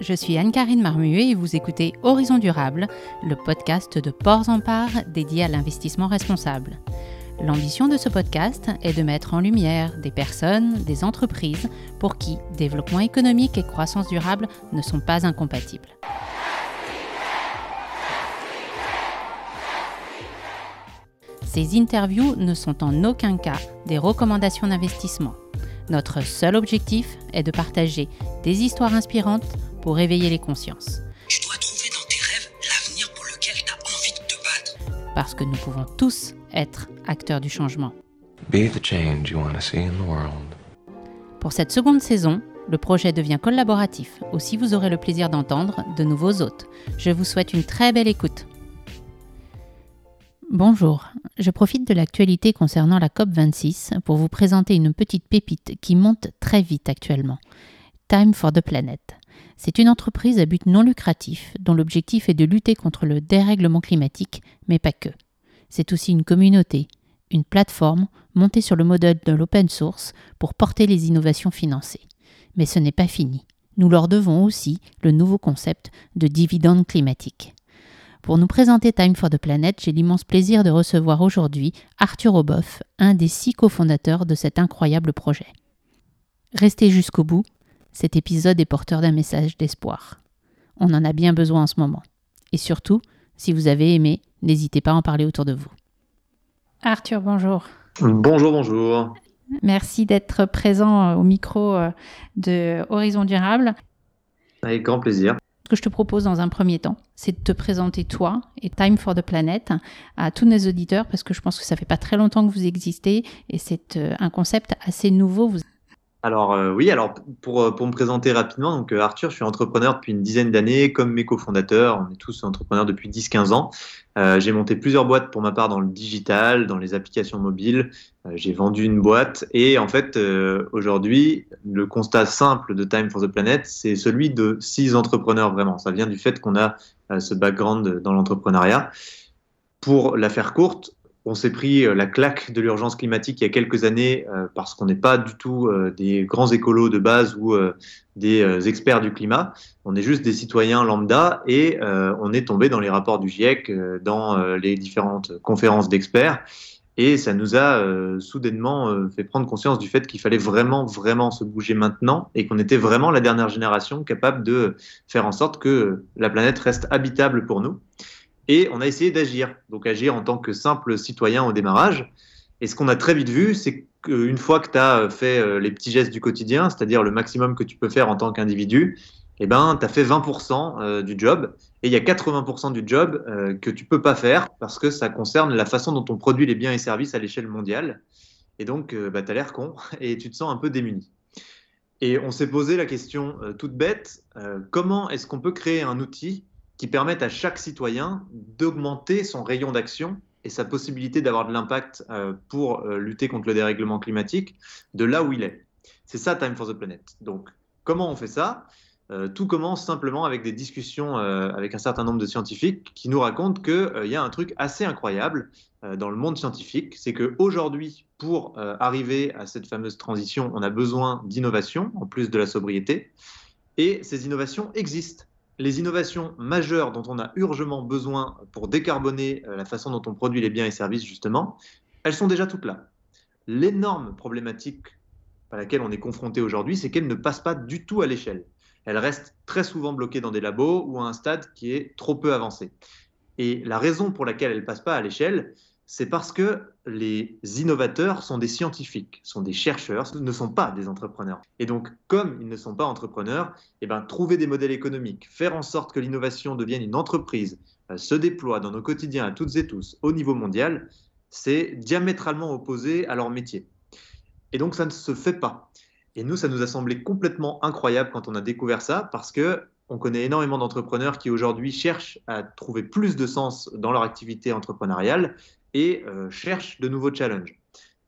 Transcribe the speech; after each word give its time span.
je 0.00 0.14
suis 0.14 0.38
Anne-Karine 0.38 0.80
Marmuet 0.80 1.28
et 1.28 1.34
vous 1.34 1.56
écoutez 1.56 1.92
Horizon 2.02 2.38
Durable, 2.38 2.88
le 3.22 3.36
podcast 3.36 3.98
de 3.98 4.10
Ports 4.10 4.48
en 4.48 4.60
Part 4.60 4.90
dédié 5.06 5.44
à 5.44 5.48
l'investissement 5.48 6.06
responsable. 6.06 6.78
L'ambition 7.42 7.86
de 7.86 7.96
ce 7.96 8.08
podcast 8.08 8.70
est 8.82 8.96
de 8.96 9.02
mettre 9.02 9.34
en 9.34 9.40
lumière 9.40 9.98
des 9.98 10.10
personnes, 10.10 10.82
des 10.84 11.04
entreprises 11.04 11.68
pour 11.98 12.16
qui 12.16 12.38
développement 12.56 13.00
économique 13.00 13.58
et 13.58 13.62
croissance 13.62 14.08
durable 14.08 14.48
ne 14.72 14.82
sont 14.82 15.00
pas 15.00 15.26
incompatibles. 15.26 15.88
Ces 21.46 21.78
interviews 21.78 22.36
ne 22.36 22.54
sont 22.54 22.82
en 22.82 23.04
aucun 23.04 23.36
cas 23.36 23.58
des 23.86 23.98
recommandations 23.98 24.68
d'investissement. 24.68 25.34
Notre 25.90 26.22
seul 26.22 26.54
objectif 26.54 27.18
est 27.32 27.42
de 27.42 27.50
partager 27.50 28.08
des 28.44 28.62
histoires 28.62 28.94
inspirantes 28.94 29.56
pour 29.80 29.98
éveiller 29.98 30.30
les 30.30 30.38
consciences. 30.38 31.00
Tu 31.28 31.40
dois 31.42 31.56
trouver 31.56 31.88
dans 31.90 32.08
tes 32.08 32.20
rêves 32.20 32.50
l'avenir 32.62 33.12
pour 33.14 33.24
lequel 33.24 33.54
tu 33.64 33.72
as 33.72 33.76
envie 33.76 34.12
de 34.12 34.26
te 34.26 34.34
battre. 34.42 35.14
Parce 35.14 35.34
que 35.34 35.44
nous 35.44 35.56
pouvons 35.56 35.84
tous 35.96 36.34
être 36.52 36.88
acteurs 37.06 37.40
du 37.40 37.50
changement. 37.50 37.92
Be 38.50 38.70
the 38.70 38.84
change 38.84 39.30
you 39.30 39.38
want 39.38 39.52
to 39.54 39.60
see 39.60 39.78
in 39.78 39.90
the 39.90 40.08
world. 40.08 40.32
Pour 41.40 41.52
cette 41.52 41.72
seconde 41.72 42.00
saison, 42.00 42.40
le 42.68 42.78
projet 42.78 43.12
devient 43.12 43.38
collaboratif. 43.42 44.20
Aussi, 44.32 44.56
vous 44.56 44.74
aurez 44.74 44.90
le 44.90 44.96
plaisir 44.96 45.28
d'entendre 45.28 45.84
de 45.96 46.04
nouveaux 46.04 46.42
hôtes. 46.42 46.66
Je 46.98 47.10
vous 47.10 47.24
souhaite 47.24 47.52
une 47.52 47.64
très 47.64 47.92
belle 47.92 48.08
écoute. 48.08 48.46
Bonjour, 50.50 51.06
je 51.38 51.50
profite 51.50 51.86
de 51.86 51.94
l'actualité 51.94 52.52
concernant 52.52 52.98
la 52.98 53.08
COP26 53.08 54.00
pour 54.00 54.16
vous 54.16 54.28
présenter 54.28 54.74
une 54.74 54.92
petite 54.92 55.28
pépite 55.28 55.76
qui 55.80 55.94
monte 55.94 56.28
très 56.40 56.60
vite 56.60 56.88
actuellement. 56.88 57.38
Time 58.10 58.34
for 58.34 58.50
the 58.50 58.60
Planet. 58.60 58.98
C'est 59.56 59.78
une 59.78 59.88
entreprise 59.88 60.40
à 60.40 60.44
but 60.44 60.66
non 60.66 60.82
lucratif 60.82 61.54
dont 61.60 61.74
l'objectif 61.74 62.28
est 62.28 62.34
de 62.34 62.44
lutter 62.44 62.74
contre 62.74 63.06
le 63.06 63.20
dérèglement 63.20 63.80
climatique, 63.80 64.42
mais 64.66 64.80
pas 64.80 64.90
que. 64.90 65.10
C'est 65.68 65.92
aussi 65.92 66.10
une 66.10 66.24
communauté, 66.24 66.88
une 67.30 67.44
plateforme 67.44 68.08
montée 68.34 68.62
sur 68.62 68.74
le 68.74 68.82
modèle 68.82 69.20
de 69.24 69.30
l'open 69.30 69.68
source 69.68 70.12
pour 70.40 70.54
porter 70.54 70.88
les 70.88 71.06
innovations 71.06 71.52
financées. 71.52 72.08
Mais 72.56 72.66
ce 72.66 72.80
n'est 72.80 72.90
pas 72.90 73.06
fini. 73.06 73.46
Nous 73.76 73.88
leur 73.88 74.08
devons 74.08 74.42
aussi 74.42 74.80
le 75.04 75.12
nouveau 75.12 75.38
concept 75.38 75.92
de 76.16 76.26
dividende 76.26 76.88
climatique. 76.88 77.54
Pour 78.22 78.38
nous 78.38 78.48
présenter 78.48 78.92
Time 78.92 79.14
for 79.14 79.30
the 79.30 79.38
Planet, 79.38 79.80
j'ai 79.80 79.92
l'immense 79.92 80.24
plaisir 80.24 80.64
de 80.64 80.70
recevoir 80.70 81.20
aujourd'hui 81.20 81.72
Arthur 81.96 82.34
Oboff, 82.34 82.82
un 82.98 83.14
des 83.14 83.28
six 83.28 83.52
cofondateurs 83.52 84.26
de 84.26 84.34
cet 84.34 84.58
incroyable 84.58 85.12
projet. 85.12 85.46
Restez 86.56 86.90
jusqu'au 86.90 87.22
bout, 87.22 87.44
cet 87.92 88.16
épisode 88.16 88.60
est 88.60 88.66
porteur 88.66 89.00
d'un 89.00 89.12
message 89.12 89.56
d'espoir. 89.56 90.20
On 90.78 90.92
en 90.94 91.04
a 91.04 91.12
bien 91.12 91.32
besoin 91.32 91.62
en 91.62 91.66
ce 91.66 91.78
moment. 91.78 92.02
Et 92.52 92.56
surtout, 92.56 93.00
si 93.36 93.52
vous 93.52 93.68
avez 93.68 93.94
aimé, 93.94 94.22
n'hésitez 94.42 94.80
pas 94.80 94.92
à 94.92 94.94
en 94.94 95.02
parler 95.02 95.24
autour 95.24 95.44
de 95.44 95.52
vous. 95.52 95.70
Arthur, 96.82 97.20
bonjour. 97.20 97.66
Bonjour, 98.00 98.52
bonjour. 98.52 99.14
Merci 99.62 100.06
d'être 100.06 100.46
présent 100.46 101.14
au 101.14 101.22
micro 101.22 101.74
euh, 101.74 101.90
de 102.36 102.84
Horizon 102.88 103.24
Durable. 103.24 103.74
Avec 104.62 104.82
grand 104.82 105.00
plaisir. 105.00 105.36
Ce 105.64 105.70
que 105.70 105.76
je 105.76 105.82
te 105.82 105.88
propose 105.88 106.24
dans 106.24 106.40
un 106.40 106.48
premier 106.48 106.78
temps, 106.78 106.96
c'est 107.14 107.38
de 107.38 107.44
te 107.44 107.52
présenter 107.52 108.04
toi 108.04 108.40
et 108.60 108.70
Time 108.70 108.96
for 108.96 109.14
the 109.14 109.22
Planet 109.22 109.72
à 110.16 110.30
tous 110.30 110.44
nos 110.44 110.58
auditeurs 110.58 111.06
parce 111.06 111.22
que 111.22 111.32
je 111.34 111.40
pense 111.40 111.58
que 111.58 111.64
ça 111.64 111.76
fait 111.76 111.84
pas 111.84 111.96
très 111.96 112.16
longtemps 112.16 112.46
que 112.46 112.52
vous 112.52 112.66
existez 112.66 113.24
et 113.48 113.58
c'est 113.58 113.96
euh, 113.96 114.14
un 114.18 114.30
concept 114.30 114.74
assez 114.84 115.10
nouveau. 115.10 115.48
Vous... 115.48 115.60
Alors 116.22 116.52
euh, 116.52 116.70
oui, 116.72 116.90
alors 116.90 117.14
pour, 117.40 117.62
euh, 117.62 117.70
pour 117.70 117.86
me 117.86 117.92
présenter 117.92 118.32
rapidement, 118.32 118.76
donc 118.76 118.92
euh, 118.92 119.00
Arthur, 119.00 119.30
je 119.30 119.36
suis 119.36 119.44
entrepreneur 119.44 119.94
depuis 119.94 120.12
une 120.12 120.22
dizaine 120.22 120.50
d'années, 120.50 120.92
comme 120.92 121.12
mes 121.12 121.24
cofondateurs, 121.24 122.06
on 122.06 122.12
est 122.12 122.16
tous 122.16 122.44
entrepreneurs 122.44 122.84
depuis 122.84 123.08
10-15 123.08 123.52
ans. 123.54 123.70
Euh, 124.18 124.38
j'ai 124.38 124.52
monté 124.52 124.76
plusieurs 124.76 125.06
boîtes 125.06 125.30
pour 125.30 125.40
ma 125.40 125.50
part 125.50 125.70
dans 125.70 125.80
le 125.80 125.88
digital, 125.88 126.66
dans 126.66 126.76
les 126.76 126.92
applications 126.92 127.38
mobiles. 127.38 127.90
Euh, 128.26 128.32
j'ai 128.34 128.52
vendu 128.52 128.84
une 128.84 129.00
boîte 129.00 129.46
et 129.54 129.78
en 129.78 129.88
fait 129.88 130.18
aujourd'hui, 130.72 131.46
le 131.64 131.86
constat 131.86 132.26
simple 132.26 132.74
de 132.74 132.84
Time 132.84 133.08
for 133.08 133.22
the 133.22 133.26
Planet, 133.26 133.64
c'est 133.64 133.96
celui 133.96 134.28
de 134.28 134.58
six 134.60 134.94
entrepreneurs 134.94 135.54
vraiment. 135.54 135.78
Ça 135.78 135.90
vient 135.90 136.06
du 136.06 136.18
fait 136.18 136.38
qu'on 136.38 136.54
a 136.54 136.76
ce 137.18 137.32
background 137.32 138.02
dans 138.02 138.12
l'entrepreneuriat. 138.12 138.90
Pour 139.80 140.18
la 140.18 140.28
faire 140.28 140.52
courte, 140.52 140.92
on 141.30 141.34
s'est 141.36 141.52
pris 141.52 141.84
la 141.94 142.06
claque 142.06 142.50
de 142.50 142.60
l'urgence 142.60 142.96
climatique 142.96 143.40
il 143.40 143.44
y 143.44 143.46
a 143.46 143.50
quelques 143.50 143.84
années 143.84 144.26
euh, 144.34 144.48
parce 144.52 144.74
qu'on 144.74 144.86
n'est 144.86 144.96
pas 144.96 145.16
du 145.16 145.34
tout 145.36 145.68
euh, 145.68 145.94
des 145.96 146.24
grands 146.24 146.50
écolos 146.50 146.88
de 146.88 146.98
base 146.98 147.36
ou 147.38 147.54
euh, 147.54 147.72
des 148.16 148.66
experts 148.66 149.00
du 149.00 149.12
climat. 149.12 149.54
On 149.84 149.94
est 149.94 150.02
juste 150.02 150.22
des 150.22 150.32
citoyens 150.32 150.82
lambda 150.82 151.44
et 151.46 151.78
on 151.80 152.32
est 152.34 152.46
tombé 152.48 152.68
dans 152.68 152.80
les 152.80 152.90
rapports 152.90 153.18
du 153.18 153.30
GIEC, 153.30 153.72
dans 154.02 154.36
les 154.56 154.74
différentes 154.74 155.38
conférences 155.40 155.88
d'experts. 155.88 156.40
Et 156.98 157.16
ça 157.16 157.32
nous 157.32 157.56
a 157.56 157.82
soudainement 158.18 159.08
fait 159.08 159.24
prendre 159.24 159.46
conscience 159.46 159.78
du 159.78 159.88
fait 159.88 160.06
qu'il 160.06 160.20
fallait 160.20 160.36
vraiment, 160.36 160.84
vraiment 160.84 161.30
se 161.30 161.44
bouger 161.44 161.72
maintenant 161.72 162.30
et 162.34 162.46
qu'on 162.46 162.58
était 162.58 162.76
vraiment 162.76 163.10
la 163.10 163.20
dernière 163.20 163.48
génération 163.48 164.04
capable 164.04 164.42
de 164.42 164.76
faire 165.08 165.24
en 165.24 165.32
sorte 165.32 165.58
que 165.58 166.04
la 166.16 166.28
planète 166.28 166.58
reste 166.58 166.88
habitable 166.90 167.46
pour 167.46 167.62
nous. 167.62 167.80
Et 168.52 168.68
on 168.72 168.80
a 168.80 168.86
essayé 168.88 169.12
d'agir, 169.12 169.54
donc 169.68 169.86
agir 169.86 170.12
en 170.12 170.24
tant 170.24 170.36
que 170.36 170.52
simple 170.52 170.98
citoyen 170.98 171.44
au 171.44 171.52
démarrage. 171.52 172.12
Et 172.60 172.66
ce 172.66 172.74
qu'on 172.74 172.88
a 172.88 172.96
très 172.96 173.14
vite 173.14 173.28
vu, 173.28 173.54
c'est 173.54 173.86
qu'une 174.02 174.38
fois 174.38 174.58
que 174.58 174.68
tu 174.68 174.76
as 174.76 175.08
fait 175.08 175.38
euh, 175.38 175.60
les 175.60 175.70
petits 175.70 175.92
gestes 175.92 176.10
du 176.10 176.20
quotidien, 176.20 176.68
c'est-à-dire 176.68 177.04
le 177.04 177.12
maximum 177.12 177.54
que 177.54 177.62
tu 177.62 177.76
peux 177.76 177.88
faire 177.88 178.08
en 178.08 178.16
tant 178.16 178.32
qu'individu, 178.32 178.98
eh 179.38 179.46
ben, 179.46 179.76
tu 179.78 179.86
as 179.86 179.88
fait 179.88 180.02
20% 180.02 180.82
euh, 180.82 181.02
du 181.02 181.14
job. 181.16 181.54
Et 181.84 181.86
il 181.86 181.92
y 181.92 181.96
a 181.96 182.00
80% 182.00 182.72
du 182.72 182.82
job 182.84 183.24
euh, 183.28 183.54
que 183.54 183.70
tu 183.70 183.84
peux 183.84 184.02
pas 184.02 184.16
faire 184.16 184.48
parce 184.58 184.80
que 184.80 184.90
ça 184.90 185.08
concerne 185.10 185.54
la 185.54 185.64
façon 185.64 185.92
dont 185.92 186.04
on 186.12 186.16
produit 186.16 186.44
les 186.44 186.56
biens 186.56 186.72
et 186.72 186.78
services 186.78 187.14
à 187.14 187.20
l'échelle 187.20 187.46
mondiale. 187.46 188.02
Et 188.58 188.64
donc, 188.64 188.96
bah, 188.96 189.22
tu 189.22 189.30
as 189.30 189.34
l'air 189.34 189.52
con 189.52 189.76
et 190.00 190.18
tu 190.18 190.28
te 190.28 190.34
sens 190.34 190.52
un 190.52 190.56
peu 190.56 190.70
démuni. 190.70 191.08
Et 192.00 192.18
on 192.18 192.32
s'est 192.32 192.50
posé 192.50 192.76
la 192.76 192.86
question 192.86 193.36
toute 193.58 193.76
bête, 193.76 194.24
comment 194.70 195.08
est-ce 195.10 195.26
qu'on 195.26 195.38
peut 195.38 195.52
créer 195.52 195.82
un 195.82 196.00
outil 196.00 196.46
qui 196.80 196.86
permettent 196.86 197.22
à 197.22 197.28
chaque 197.28 197.58
citoyen 197.58 198.26
d'augmenter 198.32 199.22
son 199.22 199.42
rayon 199.42 199.70
d'action 199.70 200.16
et 200.44 200.48
sa 200.48 200.64
possibilité 200.64 201.20
d'avoir 201.20 201.46
de 201.46 201.52
l'impact 201.52 202.06
euh, 202.08 202.32
pour 202.48 202.86
euh, 202.86 202.96
lutter 202.96 203.28
contre 203.28 203.48
le 203.48 203.52
dérèglement 203.52 203.98
climatique 203.98 204.54
de 204.94 205.04
là 205.04 205.22
où 205.22 205.34
il 205.34 205.42
est. 205.42 205.66
C'est 206.06 206.16
ça 206.16 206.34
Time 206.36 206.56
for 206.56 206.66
the 206.66 206.72
Planet. 206.72 207.02
Donc, 207.20 207.50
comment 207.84 208.10
on 208.10 208.16
fait 208.16 208.26
ça? 208.26 208.66
Euh, 209.10 209.28
Tout 209.28 209.46
commence 209.46 209.84
simplement 209.84 210.24
avec 210.24 210.42
des 210.42 210.52
discussions 210.52 211.18
avec 211.18 211.74
un 211.74 211.78
certain 211.78 212.02
nombre 212.02 212.18
de 212.18 212.24
scientifiques 212.24 212.94
qui 212.94 213.10
nous 213.10 213.20
racontent 213.20 213.60
qu'il 213.60 214.06
y 214.06 214.16
a 214.16 214.22
un 214.22 214.30
truc 214.30 214.54
assez 214.56 214.86
incroyable 214.86 215.50
dans 215.98 216.08
le 216.08 216.16
monde 216.16 216.38
scientifique, 216.38 216.94
c'est 216.96 217.12
qu'aujourd'hui, 217.12 218.06
pour 218.16 218.58
arriver 218.58 219.34
à 219.34 219.46
cette 219.46 219.66
fameuse 219.66 219.98
transition, 219.98 220.50
on 220.54 220.62
a 220.62 220.70
besoin 220.70 221.22
d'innovation 221.26 221.92
en 221.94 222.06
plus 222.06 222.30
de 222.30 222.38
la 222.38 222.46
sobriété, 222.46 223.12
et 223.76 224.02
ces 224.02 224.24
innovations 224.26 224.70
existent 224.74 225.24
les 225.60 225.78
innovations 225.78 226.34
majeures 226.38 226.90
dont 226.90 227.02
on 227.06 227.18
a 227.18 227.32
urgemment 227.36 227.82
besoin 227.82 228.38
pour 228.50 228.66
décarboner 228.66 229.42
euh, 229.46 229.56
la 229.56 229.66
façon 229.66 229.90
dont 229.90 230.02
on 230.10 230.14
produit 230.14 230.40
les 230.40 230.48
biens 230.48 230.64
et 230.64 230.70
services, 230.70 231.04
justement, 231.04 231.58
elles 232.02 232.14
sont 232.14 232.28
déjà 232.28 232.46
toutes 232.46 232.64
là. 232.64 232.88
L'énorme 233.46 234.16
problématique 234.16 234.86
à 235.50 235.58
laquelle 235.58 235.82
on 235.82 235.90
est 235.90 235.98
confronté 235.98 236.40
aujourd'hui, 236.40 236.78
c'est 236.78 236.90
qu'elles 236.90 237.06
ne 237.06 237.14
passent 237.14 237.42
pas 237.42 237.54
du 237.54 237.84
tout 237.84 238.00
à 238.00 238.06
l'échelle. 238.06 238.46
Elles 238.86 238.96
restent 238.96 239.36
très 239.44 239.62
souvent 239.62 239.92
bloquées 239.92 240.22
dans 240.22 240.30
des 240.30 240.40
labos 240.40 240.86
ou 240.86 240.98
à 240.98 241.04
un 241.04 241.12
stade 241.12 241.52
qui 241.52 241.72
est 241.72 241.94
trop 241.98 242.14
peu 242.14 242.32
avancé. 242.32 242.72
Et 243.36 243.62
la 243.66 243.78
raison 243.78 244.12
pour 244.12 244.24
laquelle 244.24 244.52
elles 244.52 244.60
ne 244.60 244.64
passent 244.64 244.84
pas 244.84 244.96
à 244.96 245.02
l'échelle, 245.02 245.54
c'est 245.92 246.06
parce 246.06 246.30
que 246.30 246.62
les 246.86 247.40
innovateurs 247.42 248.22
sont 248.22 248.38
des 248.38 248.46
scientifiques, 248.46 249.20
sont 249.24 249.42
des 249.42 249.52
chercheurs, 249.52 250.14
ne 250.14 250.30
sont 250.30 250.48
pas 250.48 250.70
des 250.70 250.86
entrepreneurs. 250.86 251.42
Et 251.58 251.66
donc, 251.66 251.88
comme 252.06 252.38
ils 252.40 252.46
ne 252.46 252.56
sont 252.56 252.76
pas 252.76 252.84
entrepreneurs, 252.84 253.56
eh 253.80 253.88
ben, 253.88 254.00
trouver 254.00 254.36
des 254.36 254.46
modèles 254.46 254.70
économiques, 254.70 255.26
faire 255.28 255.56
en 255.56 255.62
sorte 255.62 255.92
que 255.92 255.98
l'innovation 255.98 256.54
devienne 256.54 256.82
une 256.82 256.94
entreprise, 256.94 257.58
euh, 257.90 257.96
se 257.96 258.14
déploie 258.14 258.60
dans 258.60 258.70
nos 258.70 258.82
quotidiens 258.82 259.26
à 259.26 259.32
toutes 259.32 259.56
et 259.56 259.66
tous 259.66 259.98
au 260.02 260.12
niveau 260.12 260.32
mondial, 260.32 260.88
c'est 261.28 261.74
diamétralement 261.74 262.52
opposé 262.52 263.08
à 263.08 263.16
leur 263.16 263.28
métier. 263.28 263.66
Et 264.52 264.58
donc, 264.58 264.76
ça 264.76 264.86
ne 264.86 264.90
se 264.90 265.16
fait 265.16 265.40
pas. 265.40 265.72
Et 266.14 266.22
nous, 266.22 266.36
ça 266.36 266.46
nous 266.46 266.62
a 266.62 266.68
semblé 266.68 267.02
complètement 267.02 267.58
incroyable 267.64 268.10
quand 268.12 268.28
on 268.28 268.36
a 268.36 268.40
découvert 268.40 268.80
ça, 268.80 269.08
parce 269.10 269.32
que 269.32 269.64
on 269.88 269.98
connaît 269.98 270.24
énormément 270.24 270.56
d'entrepreneurs 270.56 271.18
qui 271.18 271.30
aujourd'hui 271.30 271.72
cherchent 271.72 272.20
à 272.28 272.44
trouver 272.44 272.84
plus 272.84 273.16
de 273.16 273.26
sens 273.26 273.68
dans 273.74 273.90
leur 273.90 274.02
activité 274.02 274.52
entrepreneuriale 274.52 275.34
et 275.74 276.04
euh, 276.06 276.30
cherche 276.30 276.80
de 276.80 276.88
nouveaux 276.88 277.12
challenges. 277.12 277.58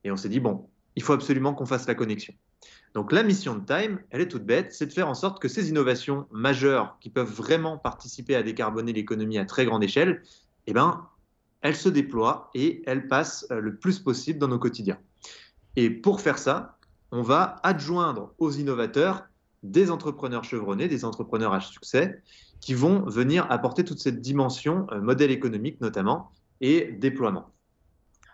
Et 0.05 0.11
on 0.11 0.17
s'est 0.17 0.29
dit, 0.29 0.41
bon, 0.41 0.69
il 0.97 1.03
faut 1.03 1.13
absolument 1.13 1.55
qu'on 1.55 1.67
fasse 1.67 1.87
la 1.87 1.95
connexion. 1.95 2.35
Donc 2.95 3.13
la 3.13 3.23
mission 3.23 3.57
de 3.57 3.65
Time, 3.65 4.01
elle 4.11 4.21
est 4.21 4.29
toute 4.29 4.45
bête, 4.45 4.73
c'est 4.73 4.87
de 4.87 4.93
faire 4.93 5.09
en 5.09 5.15
sorte 5.15 5.41
que 5.41 5.49
ces 5.49 5.71
innovations 5.71 6.27
majeures 6.31 6.99
qui 7.01 7.09
peuvent 7.09 7.33
vraiment 7.33 7.79
participer 7.79 8.37
à 8.37 8.43
décarboner 8.43 8.93
l'économie 8.93 9.39
à 9.39 9.47
très 9.47 9.65
grande 9.65 9.83
échelle, 9.83 10.23
eh 10.67 10.73
ben, 10.73 11.07
elles 11.63 11.77
se 11.77 11.89
déploient 11.89 12.51
et 12.55 12.83
elles 12.87 13.09
passent 13.09 13.47
euh, 13.51 13.61
le 13.61 13.77
plus 13.77 13.99
possible 13.99 14.39
dans 14.39 14.49
nos 14.49 14.59
quotidiens. 14.59 14.99
Et 15.77 15.89
pour 15.89 16.21
faire 16.21 16.39
ça, 16.39 16.77
on 17.13 17.23
va 17.23 17.57
adjoindre 17.63 18.35
aux 18.39 18.51
innovateurs 18.51 19.25
des 19.63 19.91
entrepreneurs 19.91 20.45
chevronnés, 20.45 20.89
des 20.89 21.05
entrepreneurs 21.05 21.55
à 21.55 21.61
succès, 21.61 22.21
qui 22.61 22.75
vont 22.75 23.01
venir 23.09 23.47
apporter 23.51 23.85
toute 23.85 24.01
cette 24.01 24.21
dimension, 24.21 24.87
euh, 24.93 25.01
modèle 25.01 25.31
économique 25.31 25.81
notamment, 25.81 26.31
et 26.63 26.93
déploiement. 26.93 27.51